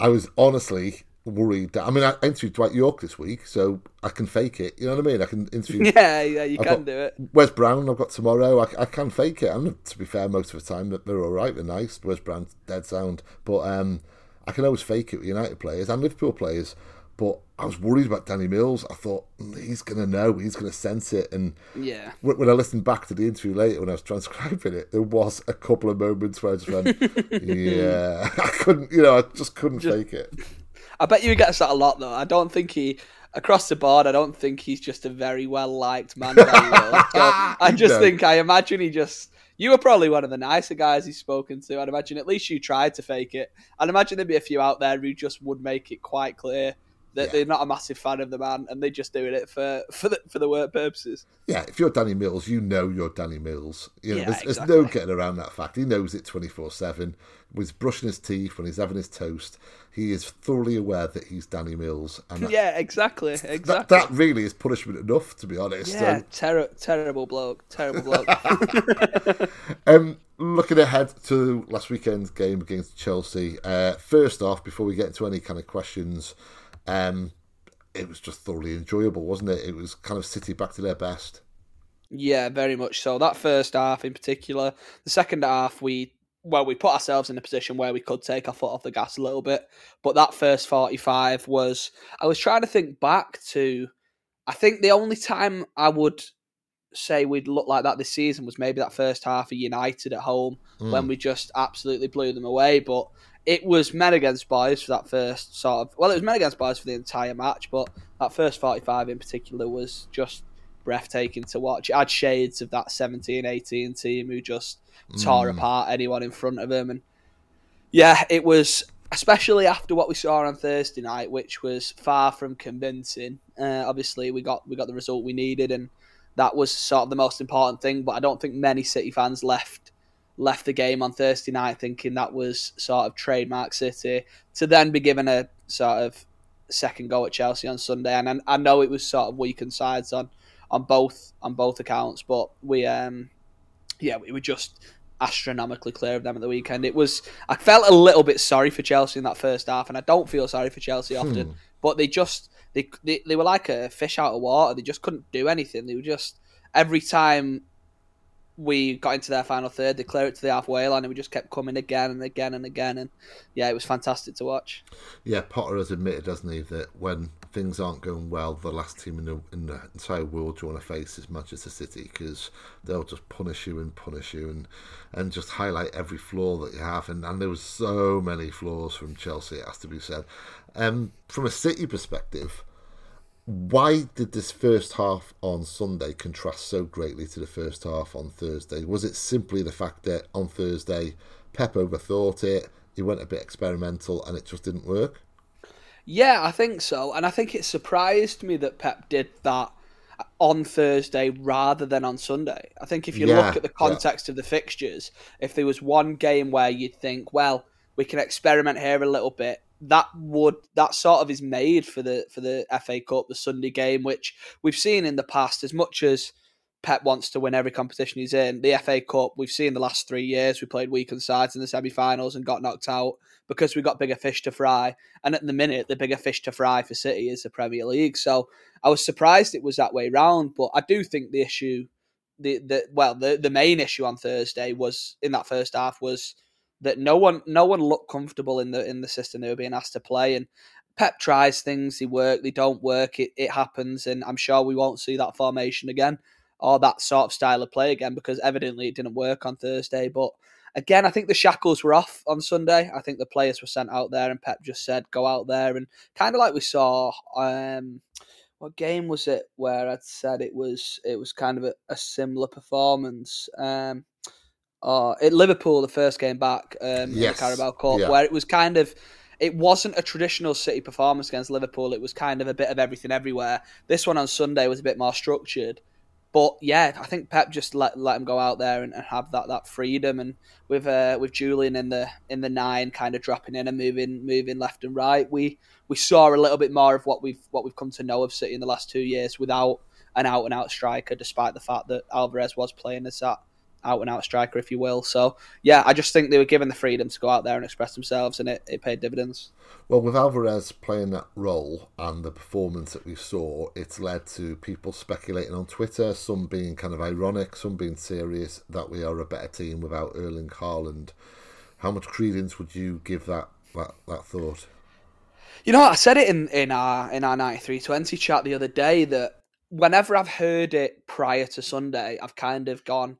I 0.00 0.08
was 0.08 0.28
honestly 0.36 1.02
worried. 1.24 1.72
That, 1.72 1.84
I 1.86 1.90
mean, 1.90 2.04
I 2.04 2.14
interviewed 2.22 2.54
Dwight 2.54 2.74
Yorke 2.74 3.00
this 3.00 3.18
week, 3.18 3.46
so 3.46 3.80
I 4.02 4.08
can 4.08 4.26
fake 4.26 4.60
it. 4.60 4.78
You 4.78 4.86
know 4.86 4.96
what 4.96 5.06
I 5.06 5.12
mean? 5.12 5.22
I 5.22 5.26
can 5.26 5.48
interview. 5.48 5.84
Yeah, 5.94 6.22
yeah, 6.22 6.44
you 6.44 6.58
I've 6.60 6.66
can 6.66 6.84
do 6.84 6.92
it. 6.92 7.14
Wes 7.32 7.50
Brown, 7.50 7.88
I've 7.88 7.96
got 7.96 8.10
tomorrow. 8.10 8.60
I, 8.60 8.82
I 8.82 8.84
can 8.86 9.10
fake 9.10 9.42
it. 9.42 9.50
And 9.50 9.82
to 9.84 9.98
be 9.98 10.04
fair, 10.04 10.28
most 10.28 10.54
of 10.54 10.64
the 10.64 10.74
time 10.74 10.90
they're 11.04 11.22
all 11.22 11.30
right. 11.30 11.54
They're 11.54 11.64
nice. 11.64 12.00
Wes 12.02 12.20
Brown's 12.20 12.56
dead 12.66 12.86
sound, 12.86 13.22
but 13.44 13.60
um, 13.60 14.00
I 14.46 14.52
can 14.52 14.64
always 14.64 14.82
fake 14.82 15.12
it 15.12 15.18
with 15.18 15.26
United 15.26 15.58
players 15.58 15.88
and 15.88 16.02
Liverpool 16.02 16.32
players. 16.32 16.74
But 17.16 17.40
I 17.58 17.64
was 17.64 17.80
worried 17.80 18.06
about 18.06 18.26
Danny 18.26 18.46
Mills. 18.46 18.84
I 18.90 18.94
thought 18.94 19.24
mm, 19.38 19.56
he's 19.58 19.80
going 19.80 19.98
to 19.98 20.06
know, 20.06 20.34
he's 20.34 20.54
going 20.54 20.70
to 20.70 20.76
sense 20.76 21.12
it. 21.12 21.32
And 21.32 21.54
yeah, 21.74 22.12
when 22.20 22.48
I 22.48 22.52
listened 22.52 22.84
back 22.84 23.06
to 23.06 23.14
the 23.14 23.26
interview 23.26 23.54
later, 23.54 23.80
when 23.80 23.88
I 23.88 23.92
was 23.92 24.02
transcribing 24.02 24.74
it, 24.74 24.92
there 24.92 25.02
was 25.02 25.42
a 25.48 25.54
couple 25.54 25.88
of 25.88 25.98
moments 25.98 26.42
where 26.42 26.52
I 26.52 26.56
just 26.56 26.68
went, 26.68 27.42
"Yeah, 27.42 28.28
I 28.38 28.48
couldn't," 28.48 28.92
you 28.92 29.02
know, 29.02 29.18
I 29.18 29.22
just 29.34 29.54
couldn't 29.54 29.78
just, 29.78 29.96
fake 29.96 30.12
it. 30.12 30.34
I 31.00 31.06
bet 31.06 31.22
you 31.22 31.30
he 31.30 31.36
gets 31.36 31.58
that 31.58 31.70
a 31.70 31.74
lot, 31.74 31.98
though. 31.98 32.12
I 32.12 32.24
don't 32.24 32.52
think 32.52 32.70
he 32.72 32.98
across 33.32 33.68
the 33.68 33.76
board. 33.76 34.06
I 34.06 34.12
don't 34.12 34.36
think 34.36 34.60
he's 34.60 34.80
just 34.80 35.06
a 35.06 35.10
very 35.10 35.46
well 35.46 35.78
liked 35.78 36.16
man. 36.16 36.36
so 36.36 36.44
I 36.48 37.72
just 37.74 37.94
no. 37.94 38.00
think 38.00 38.22
I 38.22 38.38
imagine 38.38 38.80
he 38.80 38.90
just. 38.90 39.32
You 39.58 39.70
were 39.70 39.78
probably 39.78 40.10
one 40.10 40.22
of 40.22 40.28
the 40.28 40.36
nicer 40.36 40.74
guys 40.74 41.06
he's 41.06 41.16
spoken 41.16 41.62
to. 41.62 41.80
I'd 41.80 41.88
imagine 41.88 42.18
at 42.18 42.26
least 42.26 42.50
you 42.50 42.60
tried 42.60 42.92
to 42.94 43.02
fake 43.02 43.34
it. 43.34 43.50
I'd 43.78 43.88
imagine 43.88 44.18
there'd 44.18 44.28
be 44.28 44.36
a 44.36 44.40
few 44.40 44.60
out 44.60 44.80
there 44.80 45.00
who 45.00 45.14
just 45.14 45.42
would 45.42 45.62
make 45.62 45.90
it 45.90 46.02
quite 46.02 46.36
clear 46.36 46.74
they're, 47.16 47.26
yeah. 47.26 47.32
they're 47.32 47.46
not 47.46 47.62
a 47.62 47.66
massive 47.66 47.98
fan 47.98 48.20
of 48.20 48.30
the 48.30 48.38
man, 48.38 48.66
and 48.68 48.82
they're 48.82 48.90
just 48.90 49.12
doing 49.12 49.34
it 49.34 49.48
for 49.48 49.82
for 49.90 50.08
the 50.08 50.20
for 50.28 50.38
the 50.38 50.48
work 50.48 50.72
purposes. 50.72 51.26
Yeah, 51.46 51.64
if 51.66 51.80
you're 51.80 51.90
Danny 51.90 52.14
Mills, 52.14 52.46
you 52.46 52.60
know 52.60 52.88
you're 52.88 53.08
Danny 53.08 53.38
Mills. 53.38 53.90
You 54.02 54.14
know, 54.14 54.20
yeah, 54.20 54.24
there's, 54.26 54.42
exactly. 54.42 54.66
there's 54.66 54.84
no 54.84 54.92
getting 54.92 55.10
around 55.10 55.36
that 55.36 55.52
fact. 55.52 55.76
He 55.76 55.84
knows 55.84 56.14
it 56.14 56.24
twenty 56.24 56.48
four 56.48 56.70
seven. 56.70 57.16
With 57.54 57.78
brushing 57.78 58.08
his 58.08 58.18
teeth 58.18 58.58
when 58.58 58.66
he's 58.66 58.76
having 58.76 58.96
his 58.96 59.08
toast, 59.08 59.56
he 59.90 60.12
is 60.12 60.28
thoroughly 60.28 60.76
aware 60.76 61.06
that 61.06 61.24
he's 61.24 61.46
Danny 61.46 61.74
Mills. 61.74 62.20
And 62.28 62.40
that, 62.42 62.50
yeah, 62.50 62.76
exactly, 62.76 63.32
exactly. 63.32 63.64
That, 63.64 63.88
that, 63.88 64.10
really 64.10 64.44
is 64.44 64.52
punishment 64.52 64.98
enough, 64.98 65.36
to 65.38 65.46
be 65.46 65.56
honest. 65.56 65.94
Yeah, 65.94 66.20
ter- 66.30 66.68
terrible 66.78 67.26
bloke, 67.26 67.64
terrible 67.70 68.02
bloke. 68.02 68.28
um, 69.86 70.18
looking 70.38 70.78
ahead 70.78 71.14
to 71.24 71.64
last 71.68 71.88
weekend's 71.88 72.30
game 72.30 72.60
against 72.60 72.96
Chelsea. 72.98 73.58
Uh, 73.64 73.94
first 73.94 74.42
off, 74.42 74.62
before 74.62 74.84
we 74.84 74.94
get 74.94 75.06
into 75.06 75.26
any 75.26 75.40
kind 75.40 75.58
of 75.58 75.66
questions 75.66 76.34
um, 76.86 77.32
it 77.94 78.08
was 78.08 78.20
just 78.20 78.40
thoroughly 78.40 78.74
enjoyable, 78.74 79.24
wasn't 79.24 79.50
it? 79.50 79.66
It 79.66 79.74
was 79.74 79.94
kind 79.94 80.18
of 80.18 80.26
City 80.26 80.52
back 80.52 80.72
to 80.74 80.82
their 80.82 80.94
best. 80.94 81.40
Yeah, 82.10 82.48
very 82.48 82.76
much 82.76 83.00
so. 83.00 83.18
That 83.18 83.36
first 83.36 83.74
half 83.74 84.04
in 84.04 84.12
particular. 84.12 84.72
The 85.04 85.10
second 85.10 85.44
half, 85.44 85.82
we 85.82 86.12
well, 86.46 86.64
we 86.64 86.76
put 86.76 86.92
ourselves 86.92 87.28
in 87.28 87.36
a 87.36 87.40
position 87.40 87.76
where 87.76 87.92
we 87.92 87.98
could 87.98 88.22
take 88.22 88.46
our 88.46 88.54
foot 88.54 88.72
off 88.72 88.84
the 88.84 88.92
gas 88.92 89.18
a 89.18 89.22
little 89.22 89.42
bit. 89.42 89.66
But 90.04 90.14
that 90.14 90.32
first 90.32 90.68
45 90.68 91.48
was, 91.48 91.90
I 92.20 92.26
was 92.26 92.38
trying 92.38 92.60
to 92.60 92.68
think 92.68 93.00
back 93.00 93.40
to, 93.48 93.88
I 94.46 94.52
think 94.52 94.80
the 94.80 94.92
only 94.92 95.16
time 95.16 95.64
I 95.76 95.88
would 95.88 96.22
say 96.96 97.24
we'd 97.24 97.48
look 97.48 97.66
like 97.66 97.84
that 97.84 97.98
this 97.98 98.10
season 98.10 98.46
was 98.46 98.58
maybe 98.58 98.80
that 98.80 98.92
first 98.92 99.24
half 99.24 99.52
of 99.52 99.58
United 99.58 100.12
at 100.12 100.20
home 100.20 100.58
mm. 100.80 100.90
when 100.90 101.08
we 101.08 101.16
just 101.16 101.50
absolutely 101.54 102.08
blew 102.08 102.32
them 102.32 102.44
away. 102.44 102.80
But 102.80 103.08
it 103.44 103.64
was 103.64 103.94
men 103.94 104.14
against 104.14 104.48
boys 104.48 104.82
for 104.82 104.92
that 104.92 105.08
first 105.08 105.58
sort 105.58 105.88
of. 105.88 105.94
Well, 105.96 106.10
it 106.10 106.14
was 106.14 106.22
men 106.22 106.36
against 106.36 106.58
boys 106.58 106.78
for 106.78 106.86
the 106.86 106.94
entire 106.94 107.34
match, 107.34 107.70
but 107.70 107.88
that 108.20 108.32
first 108.32 108.60
45 108.60 109.08
in 109.08 109.18
particular 109.18 109.68
was 109.68 110.08
just 110.10 110.42
breathtaking 110.84 111.44
to 111.44 111.60
watch. 111.60 111.90
It 111.90 111.96
had 111.96 112.10
shades 112.10 112.60
of 112.62 112.70
that 112.70 112.90
17 112.90 113.44
18 113.44 113.94
team 113.94 114.28
who 114.28 114.40
just 114.40 114.78
tore 115.22 115.46
mm. 115.46 115.56
apart 115.56 115.90
anyone 115.90 116.22
in 116.22 116.30
front 116.30 116.58
of 116.58 116.68
them. 116.68 116.90
And 116.90 117.02
yeah, 117.92 118.24
it 118.28 118.44
was 118.44 118.84
especially 119.12 119.66
after 119.66 119.94
what 119.94 120.08
we 120.08 120.14
saw 120.14 120.38
on 120.38 120.56
Thursday 120.56 121.00
night, 121.00 121.30
which 121.30 121.62
was 121.62 121.92
far 121.92 122.32
from 122.32 122.54
convincing. 122.54 123.38
Uh, 123.58 123.84
obviously, 123.86 124.30
we 124.30 124.42
got 124.42 124.66
we 124.68 124.76
got 124.76 124.86
the 124.86 124.94
result 124.94 125.24
we 125.24 125.32
needed, 125.32 125.70
and 125.70 125.88
that 126.36 126.54
was 126.54 126.70
sort 126.70 127.02
of 127.02 127.10
the 127.10 127.16
most 127.16 127.40
important 127.40 127.82
thing. 127.82 128.02
But 128.02 128.12
I 128.12 128.20
don't 128.20 128.40
think 128.40 128.54
many 128.54 128.82
City 128.82 129.10
fans 129.10 129.42
left 129.42 129.92
left 130.38 130.66
the 130.66 130.72
game 130.72 131.02
on 131.02 131.12
Thursday 131.12 131.50
night 131.50 131.78
thinking 131.78 132.14
that 132.14 132.32
was 132.32 132.72
sort 132.76 133.06
of 133.06 133.14
trademark 133.14 133.72
City 133.72 134.24
to 134.54 134.66
then 134.66 134.90
be 134.90 135.00
given 135.00 135.28
a 135.28 135.48
sort 135.66 136.02
of 136.02 136.26
second 136.68 137.08
go 137.08 137.24
at 137.24 137.32
Chelsea 137.32 137.66
on 137.68 137.78
Sunday. 137.78 138.12
And 138.12 138.28
I, 138.28 138.36
I 138.46 138.56
know 138.58 138.82
it 138.82 138.90
was 138.90 139.04
sort 139.04 139.28
of 139.28 139.38
weakened 139.38 139.72
sides 139.72 140.12
on 140.12 140.30
on 140.70 140.82
both 140.82 141.32
on 141.42 141.54
both 141.54 141.80
accounts, 141.80 142.22
but 142.22 142.50
we 142.62 142.86
um 142.86 143.30
yeah 144.00 144.16
we 144.16 144.32
were 144.32 144.40
just 144.40 144.84
astronomically 145.20 145.92
clear 145.92 146.16
of 146.16 146.22
them 146.22 146.36
at 146.36 146.42
the 146.42 146.48
weekend. 146.48 146.84
It 146.84 146.94
was 146.94 147.22
I 147.48 147.56
felt 147.56 147.88
a 147.88 147.94
little 147.94 148.22
bit 148.22 148.40
sorry 148.40 148.70
for 148.70 148.82
Chelsea 148.82 149.18
in 149.18 149.24
that 149.24 149.38
first 149.38 149.68
half, 149.68 149.88
and 149.88 149.96
I 149.96 150.02
don't 150.02 150.28
feel 150.28 150.48
sorry 150.48 150.70
for 150.70 150.80
Chelsea 150.80 151.16
often, 151.16 151.48
hmm. 151.48 151.52
but 151.80 151.96
they 151.96 152.06
just 152.06 152.50
they, 152.76 152.90
they 153.02 153.22
they 153.26 153.36
were 153.36 153.42
like 153.42 153.70
a 153.70 153.88
fish 153.88 154.18
out 154.18 154.34
of 154.34 154.42
water. 154.42 154.74
They 154.74 154.82
just 154.82 155.00
couldn't 155.00 155.32
do 155.32 155.48
anything. 155.48 155.86
They 155.86 155.94
were 155.94 156.02
just 156.02 156.38
every 156.74 157.00
time 157.00 157.62
we 158.56 158.96
got 158.96 159.14
into 159.14 159.30
their 159.30 159.44
final 159.44 159.68
third, 159.68 159.96
they 159.96 160.04
clear 160.04 160.26
it 160.26 160.34
to 160.36 160.42
the 160.42 160.52
halfway 160.52 160.88
line, 160.88 161.04
and 161.04 161.08
we 161.08 161.14
just 161.14 161.30
kept 161.30 161.50
coming 161.50 161.76
again 161.76 162.10
and 162.10 162.22
again 162.22 162.54
and 162.54 162.64
again. 162.64 162.98
And 162.98 163.10
yeah, 163.54 163.68
it 163.68 163.74
was 163.74 163.84
fantastic 163.84 164.34
to 164.36 164.44
watch. 164.44 164.84
Yeah, 165.24 165.42
Potter 165.42 165.76
has 165.76 165.90
admitted, 165.90 166.24
doesn't 166.24 166.50
he, 166.50 166.62
that 166.62 166.96
when 166.98 167.30
things 167.52 167.80
aren't 167.80 168.00
going 168.00 168.30
well, 168.30 168.54
the 168.54 168.70
last 168.72 168.98
team 168.98 169.18
in 169.18 169.24
the, 169.26 169.40
in 169.52 169.66
the 169.66 169.80
entire 169.94 170.24
world 170.24 170.60
you 170.60 170.68
want 170.68 170.80
to 170.80 170.86
face 170.86 171.18
is 171.18 171.28
Manchester 171.28 171.70
City 171.70 172.04
because 172.04 172.50
they'll 172.84 173.04
just 173.04 173.28
punish 173.28 173.66
you 173.66 173.78
and 173.78 173.94
punish 173.94 174.34
you 174.34 174.50
and 174.50 174.68
and 175.12 175.32
just 175.32 175.50
highlight 175.50 175.94
every 175.94 176.18
flaw 176.18 176.56
that 176.58 176.74
you 176.74 176.80
have. 176.80 177.08
And, 177.08 177.24
and 177.24 177.40
there 177.40 177.48
was 177.48 177.62
so 177.62 178.20
many 178.20 178.50
flaws 178.50 178.94
from 178.94 179.16
Chelsea, 179.16 179.56
it 179.56 179.66
has 179.66 179.78
to 179.78 179.88
be 179.88 179.98
said. 179.98 180.24
Um, 180.74 181.12
from 181.28 181.46
a 181.46 181.50
City 181.50 181.86
perspective 181.86 182.62
why 183.46 184.02
did 184.16 184.32
this 184.32 184.50
first 184.50 184.94
half 184.94 185.32
on 185.40 185.64
Sunday 185.64 186.12
contrast 186.12 186.66
so 186.66 186.84
greatly 186.84 187.28
to 187.28 187.40
the 187.40 187.46
first 187.46 187.84
half 187.84 188.16
on 188.16 188.30
Thursday? 188.30 188.84
Was 188.84 189.04
it 189.04 189.14
simply 189.14 189.62
the 189.62 189.72
fact 189.72 190.02
that 190.02 190.26
on 190.34 190.48
Thursday 190.48 191.14
Pep 191.52 191.74
overthought 191.74 192.42
it, 192.42 192.68
he 192.92 193.02
went 193.02 193.22
a 193.22 193.26
bit 193.26 193.40
experimental, 193.40 194.24
and 194.24 194.36
it 194.36 194.46
just 194.46 194.64
didn't 194.64 194.84
work? 194.84 195.22
Yeah, 196.04 196.40
I 196.42 196.50
think 196.50 196.80
so, 196.80 197.12
and 197.12 197.24
I 197.24 197.30
think 197.30 197.54
it 197.54 197.64
surprised 197.64 198.42
me 198.42 198.56
that 198.58 198.78
Pep 198.78 199.08
did 199.08 199.28
that 199.44 199.70
on 200.40 200.64
Thursday 200.64 201.30
rather 201.30 201.86
than 201.86 202.04
on 202.04 202.18
Sunday. 202.18 202.70
I 202.80 202.86
think 202.86 203.06
if 203.06 203.16
you 203.16 203.28
yeah, 203.28 203.36
look 203.36 203.56
at 203.56 203.62
the 203.62 203.68
context 203.68 204.26
yeah. 204.26 204.32
of 204.32 204.36
the 204.36 204.42
fixtures, 204.42 205.12
if 205.40 205.54
there 205.54 205.66
was 205.66 205.80
one 205.80 206.16
game 206.16 206.50
where 206.50 206.70
you'd 206.70 206.96
think, 206.96 207.32
well, 207.32 207.64
we 207.94 208.04
can 208.04 208.18
experiment 208.18 208.78
here 208.78 209.02
a 209.02 209.08
little 209.08 209.30
bit, 209.30 209.62
that 209.80 210.06
would 210.16 210.56
that 210.74 210.94
sort 210.94 211.20
of 211.20 211.30
is 211.30 211.42
made 211.42 211.86
for 211.86 212.02
the 212.02 212.26
for 212.30 212.40
the 212.40 212.66
FA 212.84 213.00
Cup, 213.00 213.26
the 213.28 213.34
Sunday 213.34 213.70
game, 213.70 214.02
which 214.02 214.34
we've 214.62 214.76
seen 214.76 215.04
in 215.04 215.16
the 215.16 215.22
past. 215.22 215.64
As 215.64 215.74
much 215.74 216.02
as 216.02 216.32
Pep 216.82 217.04
wants 217.04 217.30
to 217.30 217.40
win 217.40 217.54
every 217.54 217.70
competition 217.70 218.20
he's 218.20 218.34
in, 218.34 218.62
the 218.62 218.76
FA 218.78 219.00
Cup 219.00 219.32
we've 219.36 219.50
seen 219.50 219.74
the 219.74 219.80
last 219.80 220.08
three 220.08 220.24
years. 220.24 220.60
We 220.60 220.66
played 220.66 220.90
weakened 220.90 221.22
sides 221.22 221.54
in 221.54 221.60
the 221.60 221.66
semi-finals 221.66 222.34
and 222.34 222.46
got 222.46 222.62
knocked 222.62 222.88
out 222.88 223.14
because 223.48 223.76
we 223.76 223.82
got 223.82 223.98
bigger 223.98 224.16
fish 224.16 224.42
to 224.42 224.50
fry. 224.50 224.96
And 225.22 225.34
at 225.34 225.46
the 225.46 225.52
minute, 225.52 225.88
the 225.88 225.96
bigger 225.96 226.16
fish 226.16 226.42
to 226.42 226.52
fry 226.52 226.82
for 226.82 226.94
City 226.94 227.28
is 227.28 227.42
the 227.42 227.50
Premier 227.50 227.84
League. 227.84 228.16
So 228.16 228.48
I 228.82 228.88
was 228.88 229.04
surprised 229.04 229.54
it 229.54 229.62
was 229.62 229.76
that 229.76 229.94
way 229.94 230.08
round, 230.08 230.54
but 230.56 230.70
I 230.74 230.80
do 230.80 231.04
think 231.04 231.30
the 231.30 231.42
issue, 231.42 231.86
the 232.38 232.58
the 232.58 232.86
well, 232.92 233.14
the 233.14 233.38
the 233.40 233.50
main 233.50 233.80
issue 233.80 234.04
on 234.04 234.16
Thursday 234.16 234.72
was 234.72 235.16
in 235.22 235.32
that 235.32 235.46
first 235.46 235.74
half 235.74 236.00
was 236.00 236.34
that 236.80 236.98
no 236.98 237.16
one 237.16 237.42
no 237.46 237.64
one 237.64 237.80
looked 237.80 238.10
comfortable 238.10 238.60
in 238.60 238.70
the 238.70 238.88
in 238.88 239.00
the 239.00 239.08
system 239.08 239.40
they 239.40 239.48
were 239.48 239.56
being 239.56 239.74
asked 239.74 239.94
to 239.94 240.00
play 240.00 240.34
and 240.34 240.46
Pep 240.96 241.18
tries 241.18 241.60
things, 241.60 241.98
they 241.98 242.06
work, 242.06 242.42
they 242.42 242.50
don't 242.50 242.82
work, 242.82 243.20
it, 243.20 243.30
it 243.36 243.50
happens, 243.50 244.06
and 244.06 244.24
I'm 244.24 244.36
sure 244.36 244.62
we 244.62 244.74
won't 244.74 244.98
see 244.98 245.18
that 245.18 245.36
formation 245.36 245.90
again 245.90 246.18
or 246.58 246.78
that 246.78 247.02
sort 247.02 247.26
of 247.26 247.32
style 247.34 247.62
of 247.62 247.70
play 247.70 247.92
again 247.92 248.14
because 248.14 248.40
evidently 248.40 248.88
it 248.88 248.96
didn't 248.96 249.14
work 249.14 249.44
on 249.44 249.56
Thursday. 249.56 250.08
But 250.08 250.30
again, 250.74 251.04
I 251.04 251.10
think 251.10 251.28
the 251.28 251.34
shackles 251.34 251.84
were 251.84 251.92
off 251.92 252.22
on 252.26 252.40
Sunday. 252.40 252.90
I 252.96 253.02
think 253.02 253.18
the 253.18 253.26
players 253.26 253.60
were 253.60 253.66
sent 253.66 253.90
out 253.90 254.10
there, 254.10 254.30
and 254.30 254.40
Pep 254.40 254.62
just 254.62 254.84
said, 254.86 255.10
"Go 255.10 255.26
out 255.26 255.46
there," 255.46 255.76
and 255.76 255.86
kind 256.14 256.34
of 256.34 256.38
like 256.38 256.54
we 256.54 256.60
saw. 256.60 257.12
Um, 257.36 258.00
what 258.58 258.74
game 258.76 259.06
was 259.06 259.28
it 259.28 259.50
where 259.56 259.86
I'd 259.86 260.02
said 260.02 260.40
it 260.40 260.54
was 260.54 260.98
it 261.04 261.16
was 261.16 261.30
kind 261.34 261.58
of 261.58 261.64
a, 261.64 261.74
a 261.90 261.96
similar 261.96 262.46
performance? 262.48 263.50
Um, 263.58 264.06
uh, 264.82 265.12
at 265.22 265.32
Liverpool, 265.32 265.82
the 265.82 265.88
first 265.88 266.18
game 266.18 266.38
back 266.38 266.76
um, 266.80 266.88
yes. 266.88 267.10
in 267.10 267.20
the 267.20 267.34
Carabao 267.34 267.70
Cup, 267.72 268.00
yeah. 268.00 268.08
where 268.08 268.24
it 268.24 268.32
was 268.32 268.44
kind 268.44 268.76
of 268.76 268.94
it 269.38 269.54
wasn't 269.54 269.98
a 269.98 270.02
traditional 270.02 270.54
City 270.54 270.80
performance 270.80 271.28
against 271.28 271.50
Liverpool. 271.50 271.92
It 271.92 272.00
was 272.00 272.12
kind 272.12 272.40
of 272.40 272.48
a 272.48 272.54
bit 272.54 272.68
of 272.68 272.78
everything 272.78 273.10
everywhere. 273.10 273.62
This 273.86 274.06
one 274.06 274.16
on 274.16 274.26
Sunday 274.26 274.66
was 274.66 274.80
a 274.80 274.84
bit 274.84 274.98
more 274.98 275.12
structured. 275.12 275.80
But 276.32 276.56
yeah, 276.60 276.92
I 277.00 277.06
think 277.06 277.30
Pep 277.30 277.50
just 277.50 277.74
let 277.74 277.98
let 277.98 278.16
him 278.16 278.24
go 278.24 278.38
out 278.38 278.58
there 278.58 278.82
and, 278.82 278.92
and 278.92 279.04
have 279.04 279.32
that, 279.32 279.48
that 279.48 279.66
freedom, 279.66 280.20
and 280.20 280.34
with 280.68 280.86
uh, 280.86 281.16
with 281.18 281.32
Julian 281.32 281.76
in 281.76 281.88
the 281.88 282.08
in 282.28 282.42
the 282.42 282.50
nine, 282.50 282.90
kind 282.90 283.14
of 283.14 283.22
dropping 283.22 283.54
in 283.54 283.68
and 283.68 283.78
moving 283.78 284.26
moving 284.26 284.58
left 284.58 284.84
and 284.84 284.94
right, 284.94 285.30
we 285.30 285.58
we 285.88 285.96
saw 285.96 286.28
a 286.28 286.36
little 286.36 286.58
bit 286.58 286.72
more 286.72 286.94
of 286.94 287.06
what 287.06 287.22
we've 287.22 287.40
what 287.52 287.64
we've 287.64 287.76
come 287.76 287.90
to 287.92 288.02
know 288.02 288.22
of 288.22 288.34
City 288.34 288.52
in 288.52 288.60
the 288.60 288.66
last 288.66 288.90
two 288.90 289.00
years 289.00 289.38
without 289.38 289.80
an 290.14 290.26
out 290.26 290.44
and 290.44 290.52
out 290.52 290.70
striker, 290.70 291.14
despite 291.14 291.54
the 291.54 291.60
fact 291.60 291.88
that 291.88 292.02
Alvarez 292.12 292.54
was 292.54 292.70
playing 292.70 293.06
as 293.06 293.18
that 293.20 293.38
out 293.86 294.00
and 294.00 294.10
out 294.10 294.24
striker, 294.24 294.58
if 294.58 294.70
you 294.70 294.78
will. 294.78 295.02
So 295.02 295.36
yeah, 295.62 295.82
I 295.86 295.92
just 295.92 296.12
think 296.12 296.30
they 296.30 296.38
were 296.38 296.44
given 296.44 296.68
the 296.68 296.74
freedom 296.74 297.08
to 297.08 297.20
go 297.20 297.28
out 297.28 297.44
there 297.44 297.56
and 297.56 297.64
express 297.64 297.94
themselves, 297.94 298.40
and 298.40 298.48
it, 298.48 298.62
it 298.68 298.82
paid 298.82 299.00
dividends. 299.00 299.52
Well, 299.88 300.00
with 300.00 300.16
Alvarez 300.16 300.72
playing 300.72 301.10
that 301.10 301.28
role 301.36 301.90
and 301.98 302.24
the 302.24 302.32
performance 302.32 302.92
that 302.92 303.06
we 303.06 303.14
saw, 303.14 303.68
it's 303.76 304.00
led 304.00 304.26
to 304.28 304.56
people 304.56 304.92
speculating 304.92 305.54
on 305.54 305.66
Twitter, 305.66 306.12
some 306.12 306.46
being 306.46 306.74
kind 306.74 306.92
of 306.92 307.00
ironic, 307.00 307.54
some 307.54 307.76
being 307.76 307.96
serious, 307.96 308.62
that 308.68 308.90
we 308.90 309.04
are 309.04 309.18
a 309.20 309.24
better 309.24 309.48
team 309.48 309.80
without 309.80 310.12
Erling 310.14 310.48
Haaland. 310.48 311.10
How 311.78 311.92
much 311.92 312.06
credence 312.06 312.58
would 312.58 312.74
you 312.74 313.00
give 313.04 313.26
that 313.26 313.48
that, 313.74 313.94
that 314.08 314.24
thought? 314.24 314.66
You 315.64 315.72
know, 315.72 315.82
I 315.82 315.94
said 315.94 316.16
it 316.16 316.28
in, 316.28 316.48
in 316.48 316.70
our 316.70 317.12
in 317.12 317.22
our 317.22 317.36
ninety 317.36 317.60
three 317.60 317.80
twenty 317.80 318.16
chat 318.16 318.44
the 318.44 318.54
other 318.54 318.68
day 318.68 319.04
that 319.04 319.42
whenever 319.68 320.16
I've 320.16 320.28
heard 320.28 320.74
it 320.74 321.06
prior 321.06 321.46
to 321.46 321.62
Sunday, 321.62 322.18
I've 322.22 322.36
kind 322.36 322.68
of 322.68 322.84
gone, 322.84 323.18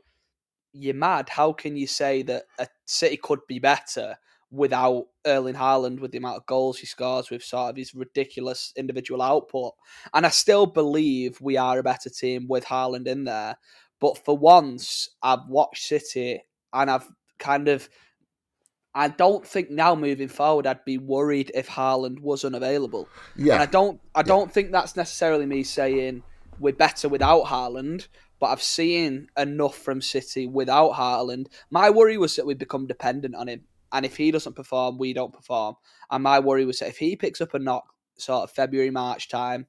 you're 0.78 0.94
mad. 0.94 1.28
How 1.28 1.52
can 1.52 1.76
you 1.76 1.86
say 1.86 2.22
that 2.22 2.44
a 2.58 2.68
City 2.84 3.16
could 3.16 3.40
be 3.48 3.58
better 3.58 4.16
without 4.50 5.06
Erling 5.26 5.54
Haaland 5.54 6.00
with 6.00 6.12
the 6.12 6.18
amount 6.18 6.36
of 6.36 6.46
goals 6.46 6.78
he 6.78 6.86
scores 6.86 7.30
with 7.30 7.42
sort 7.42 7.70
of 7.70 7.76
his 7.76 7.94
ridiculous 7.94 8.72
individual 8.76 9.22
output? 9.22 9.74
And 10.14 10.26
I 10.26 10.30
still 10.30 10.66
believe 10.66 11.40
we 11.40 11.56
are 11.56 11.78
a 11.78 11.82
better 11.82 12.10
team 12.10 12.46
with 12.48 12.64
Haaland 12.64 13.06
in 13.06 13.24
there. 13.24 13.56
But 14.00 14.18
for 14.24 14.36
once, 14.36 15.08
I've 15.22 15.46
watched 15.48 15.86
City 15.86 16.42
and 16.72 16.90
I've 16.90 17.08
kind 17.38 17.68
of 17.68 17.88
I 18.94 19.08
don't 19.08 19.46
think 19.46 19.70
now 19.70 19.94
moving 19.94 20.28
forward 20.28 20.66
I'd 20.66 20.84
be 20.86 20.96
worried 20.96 21.50
if 21.54 21.68
Haaland 21.68 22.20
was 22.20 22.46
unavailable. 22.46 23.08
Yeah. 23.36 23.54
And 23.54 23.62
I 23.62 23.66
don't 23.66 24.00
I 24.14 24.22
don't 24.22 24.52
think 24.52 24.72
that's 24.72 24.96
necessarily 24.96 25.46
me 25.46 25.64
saying 25.64 26.22
we're 26.58 26.72
better 26.72 27.08
without 27.08 27.44
Haaland 27.44 28.08
but 28.38 28.46
I've 28.46 28.62
seen 28.62 29.28
enough 29.36 29.76
from 29.76 30.00
City 30.00 30.46
without 30.46 30.92
Haaland. 30.92 31.46
My 31.70 31.90
worry 31.90 32.18
was 32.18 32.36
that 32.36 32.46
we'd 32.46 32.58
become 32.58 32.86
dependent 32.86 33.34
on 33.34 33.48
him, 33.48 33.62
and 33.92 34.04
if 34.04 34.16
he 34.16 34.30
doesn't 34.30 34.56
perform, 34.56 34.98
we 34.98 35.12
don't 35.12 35.32
perform. 35.32 35.76
And 36.10 36.22
my 36.22 36.40
worry 36.40 36.64
was 36.64 36.80
that 36.80 36.88
if 36.88 36.98
he 36.98 37.16
picks 37.16 37.40
up 37.40 37.54
a 37.54 37.58
knock, 37.58 37.92
sort 38.18 38.44
of 38.44 38.50
February 38.50 38.90
March 38.90 39.28
time, 39.28 39.66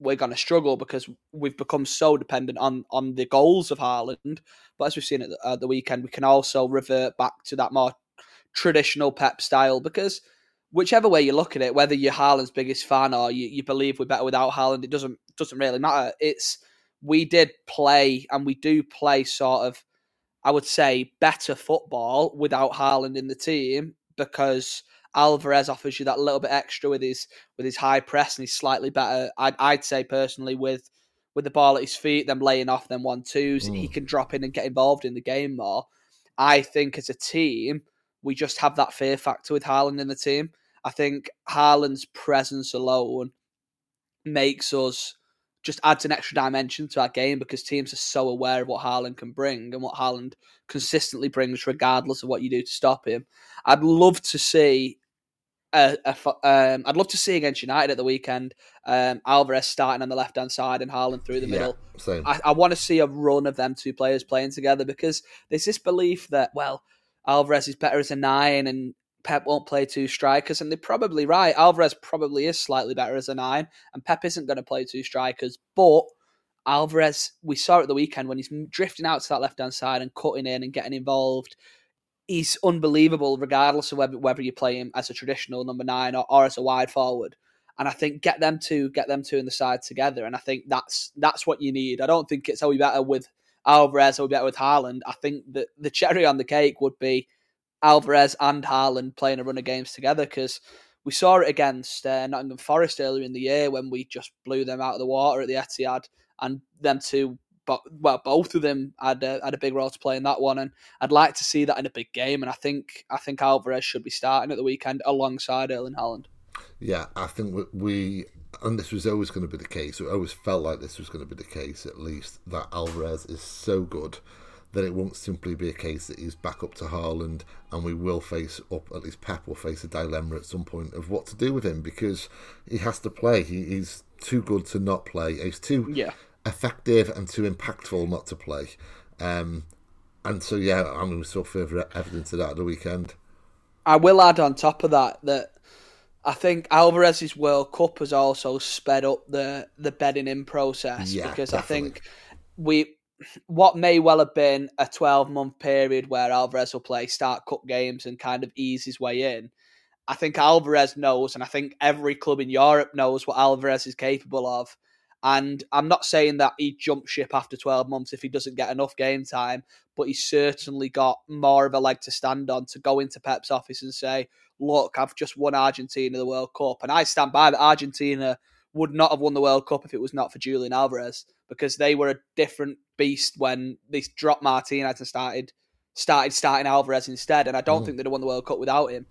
we're 0.00 0.16
going 0.16 0.30
to 0.30 0.36
struggle 0.36 0.76
because 0.76 1.08
we've 1.32 1.56
become 1.56 1.84
so 1.84 2.16
dependent 2.16 2.58
on 2.58 2.84
on 2.90 3.14
the 3.14 3.26
goals 3.26 3.70
of 3.70 3.78
Haaland. 3.78 4.38
But 4.78 4.86
as 4.86 4.96
we've 4.96 5.04
seen 5.04 5.22
at 5.22 5.30
the, 5.30 5.58
the 5.60 5.66
weekend, 5.66 6.04
we 6.04 6.10
can 6.10 6.24
also 6.24 6.68
revert 6.68 7.16
back 7.16 7.42
to 7.44 7.56
that 7.56 7.72
more 7.72 7.92
traditional 8.52 9.12
Pep 9.12 9.40
style 9.40 9.80
because 9.80 10.20
whichever 10.70 11.08
way 11.08 11.22
you 11.22 11.32
look 11.32 11.56
at 11.56 11.62
it, 11.62 11.74
whether 11.74 11.94
you're 11.94 12.12
Haaland's 12.12 12.50
biggest 12.50 12.86
fan 12.86 13.14
or 13.14 13.30
you, 13.30 13.48
you 13.48 13.62
believe 13.62 13.98
we're 13.98 14.06
better 14.06 14.24
without 14.24 14.52
Haaland, 14.52 14.84
it 14.84 14.90
doesn't 14.90 15.18
doesn't 15.36 15.58
really 15.58 15.78
matter. 15.78 16.12
It's 16.20 16.58
we 17.02 17.24
did 17.24 17.52
play 17.66 18.26
and 18.30 18.44
we 18.44 18.54
do 18.54 18.82
play 18.82 19.24
sort 19.24 19.66
of, 19.66 19.84
I 20.44 20.50
would 20.50 20.64
say, 20.64 21.12
better 21.20 21.54
football 21.54 22.34
without 22.36 22.72
Haaland 22.72 23.16
in 23.16 23.28
the 23.28 23.34
team 23.34 23.94
because 24.16 24.82
Alvarez 25.14 25.68
offers 25.68 25.98
you 25.98 26.04
that 26.04 26.18
little 26.18 26.40
bit 26.40 26.50
extra 26.50 26.90
with 26.90 27.02
his 27.02 27.26
with 27.56 27.64
his 27.64 27.76
high 27.76 28.00
press 28.00 28.36
and 28.36 28.42
he's 28.42 28.54
slightly 28.54 28.90
better. 28.90 29.30
I'd, 29.38 29.54
I'd 29.58 29.84
say 29.84 30.04
personally 30.04 30.54
with 30.54 30.90
with 31.34 31.44
the 31.44 31.50
ball 31.50 31.76
at 31.76 31.82
his 31.82 31.96
feet, 31.96 32.26
them 32.26 32.40
laying 32.40 32.68
off 32.68 32.88
them 32.88 33.02
one 33.02 33.22
twos, 33.22 33.68
mm. 33.68 33.76
he 33.76 33.88
can 33.88 34.04
drop 34.04 34.34
in 34.34 34.42
and 34.42 34.52
get 34.52 34.66
involved 34.66 35.04
in 35.04 35.14
the 35.14 35.20
game 35.20 35.56
more. 35.56 35.84
I 36.36 36.62
think 36.62 36.98
as 36.98 37.08
a 37.08 37.14
team, 37.14 37.82
we 38.22 38.34
just 38.34 38.58
have 38.58 38.76
that 38.76 38.92
fear 38.92 39.16
factor 39.16 39.54
with 39.54 39.64
Haaland 39.64 40.00
in 40.00 40.08
the 40.08 40.16
team. 40.16 40.50
I 40.84 40.90
think 40.90 41.30
Haaland's 41.48 42.06
presence 42.06 42.74
alone 42.74 43.32
makes 44.24 44.72
us 44.72 45.16
just 45.68 45.80
adds 45.84 46.06
an 46.06 46.12
extra 46.12 46.34
dimension 46.34 46.88
to 46.88 46.98
our 46.98 47.10
game 47.10 47.38
because 47.38 47.62
teams 47.62 47.92
are 47.92 47.96
so 47.96 48.30
aware 48.30 48.62
of 48.62 48.68
what 48.68 48.82
Haaland 48.82 49.18
can 49.18 49.32
bring 49.32 49.74
and 49.74 49.82
what 49.82 49.96
Haaland 49.96 50.32
consistently 50.66 51.28
brings, 51.28 51.66
regardless 51.66 52.22
of 52.22 52.30
what 52.30 52.40
you 52.40 52.48
do 52.48 52.62
to 52.62 52.70
stop 52.70 53.06
him. 53.06 53.26
I'd 53.66 53.82
love 53.82 54.22
to 54.22 54.38
see. 54.38 54.98
A, 55.74 55.98
a, 56.06 56.16
um, 56.42 56.84
I'd 56.86 56.96
love 56.96 57.08
to 57.08 57.18
see 57.18 57.36
against 57.36 57.60
United 57.60 57.90
at 57.90 57.98
the 57.98 58.04
weekend. 58.04 58.54
Um, 58.86 59.20
Alvarez 59.26 59.66
starting 59.66 60.00
on 60.00 60.08
the 60.08 60.16
left 60.16 60.36
hand 60.36 60.50
side 60.50 60.80
and 60.80 60.90
Haaland 60.90 61.26
through 61.26 61.40
the 61.40 61.46
middle. 61.46 61.76
I, 62.24 62.40
I 62.42 62.52
want 62.52 62.70
to 62.70 62.76
see 62.76 63.00
a 63.00 63.06
run 63.06 63.46
of 63.46 63.56
them 63.56 63.74
two 63.74 63.92
players 63.92 64.24
playing 64.24 64.52
together 64.52 64.86
because 64.86 65.22
there's 65.50 65.66
this 65.66 65.76
belief 65.76 66.28
that 66.28 66.52
well, 66.54 66.82
Alvarez 67.26 67.68
is 67.68 67.76
better 67.76 67.98
as 67.98 68.10
a 68.10 68.16
nine 68.16 68.66
and 68.66 68.94
Pep 69.24 69.44
won't 69.46 69.66
play 69.66 69.84
two 69.84 70.08
strikers, 70.08 70.60
and 70.60 70.70
they're 70.70 70.78
probably 70.78 71.26
right. 71.26 71.54
Alvarez 71.56 71.94
probably 71.94 72.46
is 72.46 72.58
slightly 72.58 72.94
better 72.94 73.16
as 73.16 73.28
a 73.28 73.34
nine, 73.34 73.68
and 73.94 74.04
Pep 74.04 74.24
isn't 74.24 74.46
going 74.46 74.56
to 74.56 74.62
play 74.62 74.84
two 74.84 75.02
strikers. 75.02 75.58
But 75.74 76.04
Alvarez, 76.66 77.32
we 77.42 77.56
saw 77.56 77.80
at 77.80 77.88
the 77.88 77.94
weekend 77.94 78.28
when 78.28 78.38
he's 78.38 78.52
drifting 78.70 79.06
out 79.06 79.22
to 79.22 79.28
that 79.30 79.40
left 79.40 79.58
hand 79.58 79.74
side 79.74 80.02
and 80.02 80.14
cutting 80.14 80.46
in 80.46 80.62
and 80.62 80.72
getting 80.72 80.92
involved. 80.92 81.56
He's 82.26 82.58
unbelievable, 82.62 83.38
regardless 83.38 83.90
of 83.90 83.98
whether, 83.98 84.18
whether 84.18 84.42
you 84.42 84.52
play 84.52 84.78
him 84.78 84.90
as 84.94 85.08
a 85.08 85.14
traditional 85.14 85.64
number 85.64 85.84
nine 85.84 86.14
or, 86.14 86.26
or 86.28 86.44
as 86.44 86.58
a 86.58 86.62
wide 86.62 86.90
forward. 86.90 87.36
And 87.78 87.88
I 87.88 87.92
think 87.92 88.22
get 88.22 88.40
them 88.40 88.58
two, 88.58 88.90
get 88.90 89.08
them 89.08 89.22
two 89.22 89.38
in 89.38 89.46
the 89.46 89.50
side 89.50 89.82
together, 89.82 90.24
and 90.26 90.36
I 90.36 90.40
think 90.40 90.64
that's 90.68 91.12
that's 91.16 91.46
what 91.46 91.62
you 91.62 91.72
need. 91.72 92.00
I 92.00 92.06
don't 92.06 92.28
think 92.28 92.48
it's 92.48 92.62
oh, 92.62 92.66
always 92.66 92.80
better 92.80 93.02
with 93.02 93.28
Alvarez 93.66 94.18
oh, 94.18 94.24
or 94.24 94.28
better 94.28 94.44
with 94.44 94.56
Haaland. 94.56 95.00
I 95.06 95.12
think 95.12 95.44
that 95.52 95.68
the 95.78 95.90
cherry 95.90 96.26
on 96.26 96.38
the 96.38 96.44
cake 96.44 96.80
would 96.80 96.98
be 96.98 97.28
Alvarez 97.82 98.34
and 98.40 98.64
Haaland 98.64 99.16
playing 99.16 99.40
a 99.40 99.44
run 99.44 99.58
of 99.58 99.64
games 99.64 99.92
together 99.92 100.24
because 100.24 100.60
we 101.04 101.12
saw 101.12 101.36
it 101.36 101.48
against 101.48 102.04
uh, 102.06 102.26
Nottingham 102.26 102.58
Forest 102.58 103.00
earlier 103.00 103.24
in 103.24 103.32
the 103.32 103.40
year 103.40 103.70
when 103.70 103.90
we 103.90 104.04
just 104.04 104.32
blew 104.44 104.64
them 104.64 104.80
out 104.80 104.94
of 104.94 104.98
the 104.98 105.06
water 105.06 105.40
at 105.40 105.48
the 105.48 105.54
Etihad, 105.54 106.04
and 106.40 106.60
them 106.80 106.98
two, 107.02 107.38
but 107.66 107.80
well, 108.00 108.20
both 108.24 108.54
of 108.54 108.62
them 108.62 108.94
had 109.00 109.22
a, 109.22 109.40
had 109.42 109.54
a 109.54 109.58
big 109.58 109.74
role 109.74 109.90
to 109.90 109.98
play 109.98 110.16
in 110.16 110.24
that 110.24 110.40
one, 110.40 110.58
and 110.58 110.72
I'd 111.00 111.12
like 111.12 111.34
to 111.34 111.44
see 111.44 111.64
that 111.64 111.78
in 111.78 111.86
a 111.86 111.90
big 111.90 112.12
game, 112.12 112.42
and 112.42 112.50
I 112.50 112.54
think 112.54 113.04
I 113.10 113.18
think 113.18 113.40
Alvarez 113.40 113.84
should 113.84 114.04
be 114.04 114.10
starting 114.10 114.50
at 114.50 114.56
the 114.56 114.64
weekend 114.64 115.02
alongside 115.06 115.70
Erling 115.70 115.94
Haaland. 115.94 116.26
Yeah, 116.80 117.06
I 117.16 117.26
think 117.26 117.68
we 117.72 118.26
and 118.62 118.78
this 118.78 118.92
was 118.92 119.06
always 119.06 119.30
going 119.30 119.46
to 119.46 119.56
be 119.56 119.62
the 119.62 119.68
case. 119.68 120.00
It 120.00 120.08
always 120.08 120.32
felt 120.32 120.62
like 120.62 120.80
this 120.80 120.98
was 120.98 121.08
going 121.08 121.26
to 121.26 121.34
be 121.34 121.40
the 121.40 121.48
case, 121.48 121.86
at 121.86 121.98
least 121.98 122.40
that 122.46 122.68
Alvarez 122.72 123.26
is 123.26 123.40
so 123.40 123.82
good 123.82 124.18
that 124.72 124.84
it 124.84 124.94
won't 124.94 125.16
simply 125.16 125.54
be 125.54 125.68
a 125.68 125.74
case 125.74 126.06
that 126.08 126.18
he's 126.18 126.34
back 126.34 126.62
up 126.62 126.74
to 126.74 126.84
Haaland 126.84 127.42
and 127.72 127.84
we 127.84 127.94
will 127.94 128.20
face 128.20 128.60
up, 128.70 128.88
at 128.94 129.02
least 129.02 129.20
Pep 129.20 129.46
will 129.46 129.54
face 129.54 129.82
a 129.84 129.88
dilemma 129.88 130.36
at 130.36 130.44
some 130.44 130.64
point 130.64 130.92
of 130.94 131.10
what 131.10 131.26
to 131.26 131.36
do 131.36 131.54
with 131.54 131.64
him 131.64 131.80
because 131.80 132.28
he 132.68 132.78
has 132.78 132.98
to 133.00 133.10
play. 133.10 133.42
He, 133.42 133.64
he's 133.64 134.02
too 134.20 134.42
good 134.42 134.66
to 134.66 134.78
not 134.78 135.06
play. 135.06 135.42
He's 135.42 135.58
too 135.58 135.88
yeah. 135.90 136.10
effective 136.44 137.08
and 137.08 137.26
too 137.28 137.50
impactful 137.50 138.08
not 138.08 138.26
to 138.26 138.36
play. 138.36 138.68
Um, 139.20 139.64
and 140.24 140.42
so, 140.42 140.56
yeah, 140.56 140.84
I 140.84 141.04
mean, 141.04 141.18
we 141.18 141.24
saw 141.24 141.44
further 141.44 141.88
evidence 141.94 142.32
of 142.32 142.40
that 142.40 142.50
at 142.50 142.56
the 142.56 142.64
weekend. 142.64 143.14
I 143.86 143.96
will 143.96 144.20
add 144.20 144.38
on 144.38 144.54
top 144.54 144.84
of 144.84 144.90
that 144.90 145.18
that 145.22 145.52
I 146.24 146.34
think 146.34 146.68
Alvarez's 146.70 147.34
World 147.34 147.72
Cup 147.72 148.00
has 148.00 148.12
also 148.12 148.58
sped 148.58 149.06
up 149.06 149.20
the 149.28 149.66
the 149.78 149.90
bedding 149.90 150.28
in 150.28 150.44
process 150.44 151.14
yeah, 151.14 151.30
because 151.30 151.52
definitely. 151.52 151.76
I 151.76 151.80
think 151.80 152.02
we 152.58 152.97
what 153.46 153.76
may 153.76 153.98
well 153.98 154.20
have 154.20 154.34
been 154.34 154.68
a 154.78 154.86
12 154.86 155.30
month 155.30 155.58
period 155.58 156.08
where 156.08 156.30
Alvarez 156.30 156.72
will 156.72 156.80
play 156.80 157.06
start 157.06 157.42
cup 157.48 157.66
games 157.66 158.06
and 158.06 158.18
kind 158.18 158.44
of 158.44 158.52
ease 158.54 158.84
his 158.84 159.00
way 159.00 159.36
in. 159.36 159.50
I 160.06 160.14
think 160.14 160.38
Alvarez 160.38 160.96
knows, 160.96 161.34
and 161.34 161.44
I 161.44 161.46
think 161.46 161.74
every 161.80 162.14
club 162.14 162.40
in 162.40 162.48
Europe 162.48 162.92
knows 162.94 163.26
what 163.26 163.38
Alvarez 163.38 163.86
is 163.86 163.94
capable 163.94 164.46
of. 164.46 164.74
And 165.22 165.62
I'm 165.72 165.88
not 165.88 166.04
saying 166.04 166.38
that 166.38 166.54
he 166.58 166.76
jumps 166.78 167.10
ship 167.10 167.30
after 167.34 167.56
12 167.56 167.88
months 167.88 168.12
if 168.12 168.22
he 168.22 168.28
doesn't 168.28 168.56
get 168.56 168.70
enough 168.70 168.96
game 168.96 169.24
time, 169.24 169.64
but 169.96 170.06
he's 170.06 170.24
certainly 170.24 170.88
got 170.88 171.18
more 171.28 171.66
of 171.66 171.74
a 171.74 171.80
leg 171.80 172.00
to 172.02 172.10
stand 172.10 172.50
on 172.50 172.66
to 172.66 172.78
go 172.78 173.00
into 173.00 173.20
Pep's 173.20 173.50
office 173.50 173.82
and 173.82 173.92
say, 173.92 174.28
Look, 174.60 174.96
I've 174.96 175.14
just 175.14 175.36
won 175.36 175.54
Argentina 175.54 176.18
the 176.18 176.26
World 176.26 176.50
Cup. 176.56 176.78
And 176.82 176.90
I 176.90 177.04
stand 177.04 177.32
by 177.32 177.50
that 177.50 177.60
Argentina 177.60 178.38
would 178.72 178.92
not 178.92 179.10
have 179.10 179.20
won 179.20 179.34
the 179.34 179.40
World 179.40 179.66
Cup 179.66 179.84
if 179.84 179.94
it 179.94 180.00
was 180.00 180.14
not 180.14 180.32
for 180.32 180.38
Julian 180.38 180.72
Alvarez 180.72 181.26
because 181.48 181.76
they 181.76 181.94
were 181.94 182.10
a 182.10 182.18
different 182.36 182.78
beast 182.96 183.34
when 183.38 183.78
they 183.88 184.02
dropped 184.16 184.42
Martinez 184.42 185.00
and 185.00 185.08
started 185.08 185.52
started 185.94 186.32
starting 186.32 186.66
Alvarez 186.66 187.08
instead. 187.08 187.48
And 187.48 187.56
I 187.56 187.60
don't 187.60 187.82
mm. 187.82 187.86
think 187.86 187.96
they'd 187.96 188.06
have 188.06 188.12
won 188.12 188.20
the 188.20 188.26
World 188.26 188.46
Cup 188.46 188.58
without 188.58 188.88
him. 188.88 189.06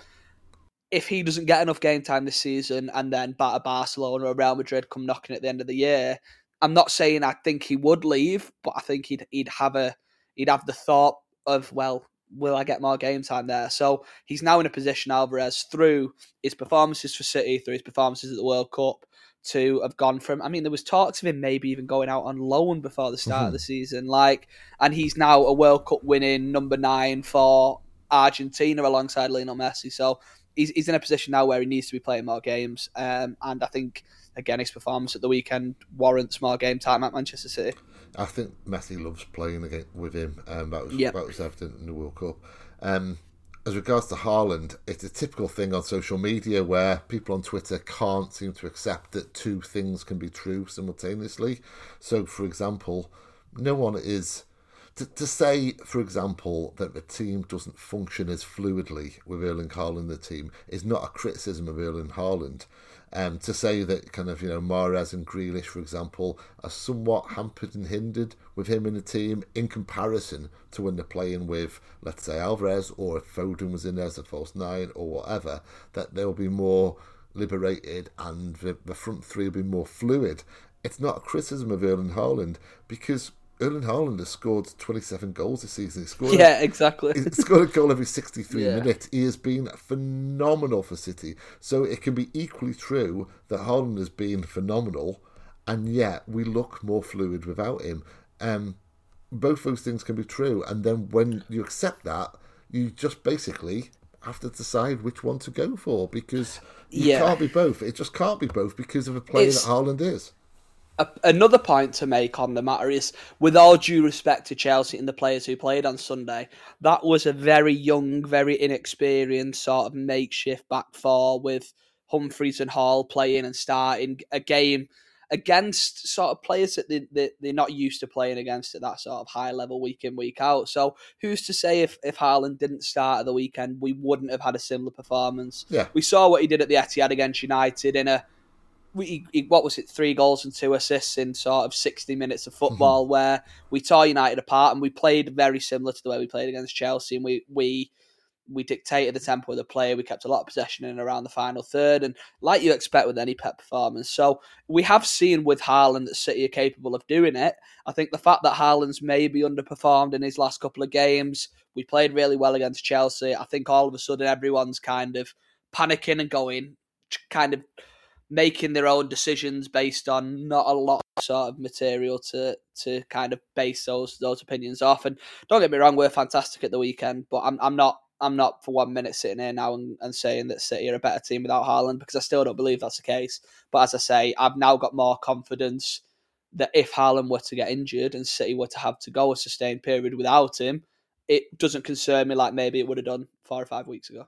If 0.90 1.08
he 1.08 1.22
doesn't 1.22 1.46
get 1.46 1.62
enough 1.62 1.82
game 1.82 2.02
time 2.02 2.24
this 2.24 2.38
season 2.38 2.90
and 2.94 3.12
then 3.12 3.34
batter 3.34 3.60
Barcelona 3.60 4.26
or 4.26 4.36
Real 4.36 4.56
Madrid 4.56 4.90
come 4.90 5.06
knocking 5.06 5.36
at 5.36 5.42
the 5.42 5.50
end 5.50 5.60
of 5.60 5.68
the 5.68 5.76
year, 5.76 6.18
I'm 6.62 6.74
not 6.74 6.92
saying 6.92 7.24
I 7.24 7.36
think 7.44 7.64
he 7.64 7.76
would 7.76 8.06
leave, 8.06 8.52
but 8.64 8.74
I 8.78 8.82
think 8.82 9.08
he'd 9.08 9.28
he'd 9.32 9.50
have 9.50 9.76
a 9.76 9.96
he'd 10.36 10.50
have 10.50 10.66
the 10.66 10.74
thought 10.74 11.16
of 11.46 11.72
well, 11.74 12.06
will 12.36 12.56
I 12.56 12.64
get 12.64 12.82
more 12.82 12.98
game 12.98 13.22
time 13.22 13.48
there? 13.48 13.70
So 13.70 14.06
he's 14.26 14.44
now 14.44 14.60
in 14.60 14.66
a 14.66 14.70
position, 14.70 15.12
Alvarez, 15.12 15.66
through 15.72 16.14
his 16.42 16.56
performances 16.56 17.16
for 17.16 17.24
City, 17.24 17.60
through 17.60 17.74
his 17.74 17.82
performances 17.82 18.32
at 18.32 18.38
the 18.38 18.46
World 18.46 18.72
Cup, 18.72 19.06
to 19.46 19.82
have 19.82 19.96
gone 19.98 20.20
from. 20.20 20.42
I 20.42 20.50
mean, 20.50 20.64
there 20.64 20.72
was 20.72 20.84
talks 20.84 21.22
of 21.22 21.28
him 21.28 21.40
maybe 21.40 21.70
even 21.70 21.86
going 21.86 22.10
out 22.10 22.24
on 22.24 22.38
loan 22.38 22.82
before 22.82 23.12
the 23.12 23.18
start 23.18 23.40
mm-hmm. 23.40 23.48
of 23.48 23.54
the 23.54 23.60
season, 23.60 24.08
like, 24.08 24.48
and 24.80 24.94
he's 24.94 25.18
now 25.18 25.46
a 25.46 25.54
World 25.54 25.86
Cup 25.86 26.04
winning 26.04 26.52
number 26.52 26.78
nine 26.78 27.24
for 27.24 27.80
Argentina 28.12 28.84
alongside 28.84 29.32
Lionel 29.32 29.56
Messi. 29.56 29.92
So 29.92 30.20
he's 30.56 30.70
he's 30.72 30.90
in 30.90 30.96
a 30.96 31.00
position 31.00 31.32
now 31.32 31.46
where 31.46 31.60
he 31.60 31.66
needs 31.66 31.88
to 31.88 31.94
be 31.94 32.00
playing 32.00 32.26
more 32.26 32.42
games, 32.42 32.90
um, 32.96 33.38
and 33.42 33.64
I 33.64 33.68
think 33.68 34.04
again 34.36 34.60
his 34.60 34.72
performance 34.72 35.16
at 35.16 35.22
the 35.22 35.30
weekend 35.30 35.76
warrants 35.96 36.42
more 36.42 36.58
game 36.58 36.80
time 36.80 37.04
at 37.04 37.14
Manchester 37.14 37.50
City. 37.50 37.78
I 38.18 38.26
think 38.26 38.54
Messi 38.66 39.02
loves 39.02 39.24
playing 39.26 39.64
again 39.64 39.86
with 39.94 40.14
him, 40.14 40.42
um, 40.48 40.72
that 40.72 40.86
was 40.86 40.94
yep. 40.94 41.14
that 41.14 41.26
was 41.26 41.40
evident 41.40 41.80
in 41.80 41.86
the 41.86 41.94
World 41.94 42.16
Cup. 42.16 42.38
Um, 42.82 43.18
as 43.68 43.76
regards 43.76 44.08
to 44.08 44.16
Haaland, 44.16 44.78
it's 44.88 45.04
a 45.04 45.10
typical 45.10 45.50
thing 45.50 45.74
on 45.74 45.84
social 45.84 46.18
media 46.18 46.64
where 46.64 47.02
people 47.10 47.36
on 47.36 47.42
Twitter 47.42 47.78
can't 47.80 48.32
seem 48.32 48.54
to 48.54 48.66
accept 48.66 49.12
that 49.12 49.34
two 49.34 49.60
things 49.60 50.06
can 50.06 50.18
be 50.18 50.30
true 50.30 50.66
simultaneously. 50.68 51.60
So, 52.00 52.26
for 52.26 52.46
example, 52.46 53.12
no 53.58 53.76
one 53.76 53.98
is. 53.98 54.46
To, 54.98 55.06
to 55.06 55.28
say, 55.28 55.74
for 55.86 56.02
example, 56.02 56.74
that 56.78 56.96
the 56.96 57.02
team 57.02 57.44
doesn't 57.44 57.78
function 57.78 58.30
as 58.30 58.44
fluidly 58.44 59.20
with 59.28 59.44
Erling 59.44 59.70
Haaland 59.70 60.08
the 60.08 60.18
team 60.18 60.52
is 60.68 60.84
not 60.84 61.04
a 61.04 61.08
criticism 61.10 61.68
of 61.68 61.78
Erling 61.78 62.10
Haaland. 62.10 62.66
Um, 63.14 63.38
to 63.40 63.54
say 63.54 63.84
that 63.84 64.12
kind 64.12 64.28
of 64.28 64.42
you 64.42 64.50
know 64.50 64.60
Mahrez 64.60 65.14
and 65.14 65.26
Grealish, 65.26 65.66
for 65.66 65.80
example, 65.80 66.40
are 66.64 66.72
somewhat 66.72 67.34
hampered 67.34 67.76
and 67.76 67.88
hindered 67.88 68.36
with 68.56 68.66
him 68.66 68.88
in 68.88 68.96
the 68.96 69.02
team 69.02 69.44
in 69.54 69.68
comparison 69.68 70.50
to 70.72 70.82
when 70.82 70.96
they're 70.96 71.06
playing 71.06 71.46
with, 71.46 71.80
let's 72.02 72.24
say, 72.24 72.40
Alvarez 72.40 72.92
or 72.98 73.20
if 73.20 73.36
Foden 73.36 73.72
was 73.72 73.86
in 73.86 73.96
there 73.96 74.08
as 74.08 74.18
a 74.18 74.24
false 74.24 74.56
nine 74.56 74.92
or 74.96 75.08
whatever, 75.08 75.62
that 75.94 76.16
they'll 76.16 76.34
be 76.34 76.50
more 76.50 76.98
liberated 77.36 78.10
and 78.18 78.56
the, 78.58 78.76
the 78.84 78.96
front 78.96 79.24
three 79.24 79.46
will 79.46 79.52
be 79.52 79.64
more 79.64 79.86
fluid. 79.86 80.44
It's 80.84 81.00
not 81.00 81.18
a 81.18 81.22
criticism 81.22 81.72
of 81.72 81.84
Erling 81.84 82.12
Haaland 82.12 82.56
because 82.88 83.32
Erling 83.60 83.84
Haaland 83.84 84.20
has 84.20 84.30
scored 84.30 84.70
27 84.78 85.32
goals 85.32 85.64
this 85.64 85.72
season. 85.72 86.04
He 86.04 86.08
scored 86.08 86.34
yeah, 86.34 86.62
exactly. 86.62 87.14
He's 87.14 87.38
scored 87.38 87.70
a 87.70 87.72
goal 87.72 87.92
every 87.92 88.06
63 88.06 88.64
yeah. 88.64 88.76
minutes. 88.76 89.10
He 89.12 89.24
has 89.24 89.36
been 89.36 89.68
phenomenal 89.76 90.84
for 90.84 90.96
City. 90.96 91.36
So 91.60 91.84
it 91.84 92.02
can 92.02 92.14
be 92.14 92.30
equally 92.34 92.76
true 92.76 93.28
that 93.48 93.62
Haaland 93.62 93.98
has 93.98 94.10
been 94.10 94.44
phenomenal, 94.44 95.22
and 95.66 95.90
yet 95.90 96.24
we 96.28 96.44
look 96.44 96.84
more 96.84 97.02
fluid 97.02 97.46
without 97.46 97.82
him. 97.82 98.04
Um, 98.40 98.76
both 99.32 99.64
those 99.64 99.82
things 99.82 100.04
can 100.04 100.16
be 100.16 100.24
true. 100.24 100.64
And 100.68 100.84
then 100.84 101.10
when 101.10 101.44
you 101.50 101.62
accept 101.62 102.04
that, 102.06 102.36
you 102.70 102.92
just 102.92 103.24
basically 103.24 103.90
have 104.22 104.40
to 104.42 104.50
decide 104.50 105.02
which 105.02 105.24
one 105.24 105.40
to 105.40 105.52
go 105.52 105.76
for 105.76 106.08
because 106.08 106.60
you 106.90 107.12
yeah. 107.12 107.20
can't 107.20 107.40
be 107.40 107.48
both. 107.48 107.82
It 107.82 107.96
just 107.96 108.14
can't 108.14 108.40
be 108.40 108.48
both 108.48 108.78
because 108.78 109.08
of 109.08 109.16
the 109.16 109.22
player 109.22 109.48
it's... 109.48 109.64
that 109.64 109.70
Haaland 109.70 110.02
is 110.02 110.34
a, 110.98 111.08
another 111.24 111.58
point 111.58 111.94
to 111.96 112.06
make 112.06 112.40
on 112.40 112.54
the 112.54 112.62
matter 112.62 112.90
is, 112.90 113.14
with 113.40 113.56
all 113.56 113.78
due 113.78 114.04
respect 114.04 114.48
to 114.48 114.56
Chelsea 114.56 114.98
and 114.98 115.08
the 115.08 115.14
players 115.14 115.46
who 115.46 115.56
played 115.56 115.86
on 115.86 115.98
Sunday, 115.98 116.50
that 116.82 117.04
was 117.04 117.26
a 117.26 117.34
very 117.34 117.74
young, 117.74 118.26
very 118.26 118.60
inexperienced 118.60 119.64
sort 119.64 119.88
of 119.88 119.94
makeshift 119.94 120.68
back 120.70 120.86
four 120.94 121.40
with 121.40 121.74
Humphreys 122.08 122.60
and 122.60 122.72
Hall 122.72 123.04
playing 123.04 123.46
and 123.46 123.56
starting 123.56 124.20
a 124.32 124.40
game 124.40 124.88
against 125.30 126.08
sort 126.08 126.32
of 126.32 126.42
players 126.42 126.76
that 126.76 126.88
they, 126.88 127.06
they, 127.12 127.30
they're 127.42 127.52
not 127.52 127.74
used 127.74 128.00
to 128.00 128.08
playing 128.08 128.38
against 128.38 128.76
at 128.76 128.82
that 128.82 129.00
sort 129.00 129.20
of 129.20 129.28
high 129.28 129.52
level 129.52 129.82
week 129.82 130.06
in, 130.06 130.16
week 130.16 130.40
out. 130.40 130.70
So 130.70 130.96
who's 131.22 131.46
to 131.48 131.54
say 131.54 131.82
if, 131.82 131.98
if 132.02 132.18
Haaland 132.18 132.60
didn't 132.60 132.86
start 132.86 133.20
at 133.20 133.26
the 133.26 133.34
weekend, 133.34 133.82
we 133.82 133.92
wouldn't 133.92 134.32
have 134.32 134.40
had 134.40 134.56
a 134.56 134.60
similar 134.60 134.92
performance? 134.92 135.66
Yeah. 135.70 135.88
We 135.94 136.02
saw 136.02 136.30
what 136.30 136.42
he 136.42 136.48
did 136.48 136.62
at 136.62 136.70
the 136.70 136.76
Etihad 136.76 137.10
against 137.10 137.44
United 137.44 137.98
in 137.98 138.08
a 138.08 138.26
we, 138.98 139.26
he, 139.32 139.44
what 139.44 139.64
was 139.64 139.78
it, 139.78 139.90
three 139.90 140.14
goals 140.14 140.44
and 140.44 140.54
two 140.54 140.74
assists 140.74 141.18
in 141.18 141.34
sort 141.34 141.66
of 141.66 141.74
60 141.74 142.16
minutes 142.16 142.48
of 142.48 142.54
football 142.54 143.04
mm-hmm. 143.04 143.12
where 143.12 143.44
we 143.70 143.80
tore 143.80 144.08
United 144.08 144.40
apart 144.40 144.74
and 144.74 144.82
we 144.82 144.90
played 144.90 145.36
very 145.36 145.60
similar 145.60 145.94
to 145.94 146.04
the 146.04 146.10
way 146.10 146.18
we 146.18 146.28
played 146.28 146.50
against 146.50 146.76
Chelsea 146.76 147.16
and 147.16 147.24
we, 147.26 147.46
we 147.48 147.92
we 148.50 148.64
dictated 148.64 149.14
the 149.14 149.20
tempo 149.20 149.52
of 149.52 149.58
the 149.58 149.64
play. 149.64 149.94
We 149.96 150.04
kept 150.04 150.26
a 150.26 150.28
lot 150.28 150.42
of 150.42 150.48
possession 150.48 150.86
in 150.86 151.00
around 151.00 151.24
the 151.24 151.30
final 151.30 151.64
third, 151.64 152.04
and 152.04 152.16
like 152.42 152.62
you 152.62 152.74
expect 152.74 153.08
with 153.08 153.18
any 153.18 153.34
Pep 153.34 153.58
performance. 153.58 154.10
So 154.10 154.42
we 154.68 154.84
have 154.84 155.06
seen 155.06 155.44
with 155.44 155.62
Haaland 155.62 156.06
that 156.06 156.16
City 156.16 156.46
are 156.46 156.50
capable 156.50 156.96
of 156.96 157.06
doing 157.08 157.36
it. 157.36 157.56
I 157.86 157.92
think 157.92 158.12
the 158.12 158.18
fact 158.18 158.44
that 158.44 158.56
Haaland's 158.56 159.02
maybe 159.02 159.42
underperformed 159.42 160.14
in 160.14 160.22
his 160.22 160.38
last 160.38 160.62
couple 160.62 160.84
of 160.84 160.92
games, 160.92 161.50
we 161.76 161.84
played 161.84 162.14
really 162.14 162.38
well 162.38 162.56
against 162.56 162.84
Chelsea. 162.84 163.36
I 163.36 163.46
think 163.46 163.70
all 163.70 163.88
of 163.88 163.94
a 163.94 164.00
sudden 164.00 164.28
everyone's 164.28 164.80
kind 164.80 165.16
of 165.18 165.34
panicking 165.76 166.22
and 166.22 166.30
going, 166.30 166.78
kind 167.30 167.54
of 167.54 167.62
making 168.30 168.74
their 168.74 168.88
own 168.88 169.08
decisions 169.08 169.68
based 169.68 170.10
on 170.10 170.48
not 170.48 170.68
a 170.68 170.74
lot 170.74 171.02
of 171.16 171.24
sort 171.24 171.50
of 171.50 171.60
material 171.60 172.20
to 172.20 172.58
to 172.76 173.02
kind 173.10 173.34
of 173.34 173.40
base 173.56 173.86
those 173.86 174.18
those 174.20 174.42
opinions 174.42 174.82
off. 174.82 175.06
And 175.06 175.18
don't 175.48 175.62
get 175.62 175.72
me 175.72 175.78
wrong, 175.78 175.96
we're 175.96 176.10
fantastic 176.10 176.64
at 176.64 176.72
the 176.72 176.80
weekend, 176.80 177.28
but 177.30 177.40
I'm 177.40 177.58
I'm 177.62 177.76
not 177.76 178.00
I'm 178.20 178.36
not 178.36 178.64
for 178.66 178.74
one 178.74 178.94
minute 178.94 179.16
sitting 179.16 179.40
here 179.40 179.54
now 179.54 179.76
and, 179.76 179.98
and 180.02 180.14
saying 180.14 180.48
that 180.48 180.62
City 180.62 180.90
are 180.90 180.96
a 180.96 181.00
better 181.00 181.20
team 181.20 181.44
without 181.44 181.66
Haaland 181.66 182.00
because 182.00 182.16
I 182.16 182.20
still 182.20 182.44
don't 182.44 182.56
believe 182.56 182.80
that's 182.80 182.98
the 182.98 183.04
case. 183.04 183.42
But 183.72 183.84
as 183.84 183.94
I 183.94 184.00
say, 184.00 184.34
I've 184.38 184.58
now 184.58 184.76
got 184.76 184.96
more 184.96 185.18
confidence 185.18 186.02
that 186.54 186.72
if 186.74 186.92
Haaland 186.94 187.30
were 187.30 187.40
to 187.40 187.56
get 187.56 187.70
injured 187.70 188.16
and 188.16 188.26
City 188.26 188.56
were 188.56 188.68
to 188.68 188.80
have 188.80 188.98
to 189.00 189.12
go 189.12 189.32
a 189.32 189.36
sustained 189.36 189.84
period 189.84 190.16
without 190.16 190.60
him, 190.60 190.84
it 191.28 191.58
doesn't 191.58 191.84
concern 191.84 192.28
me 192.28 192.36
like 192.36 192.54
maybe 192.54 192.80
it 192.80 192.88
would 192.88 192.98
have 192.98 193.06
done 193.06 193.28
four 193.44 193.62
or 193.62 193.66
five 193.66 193.86
weeks 193.88 194.10
ago. 194.10 194.28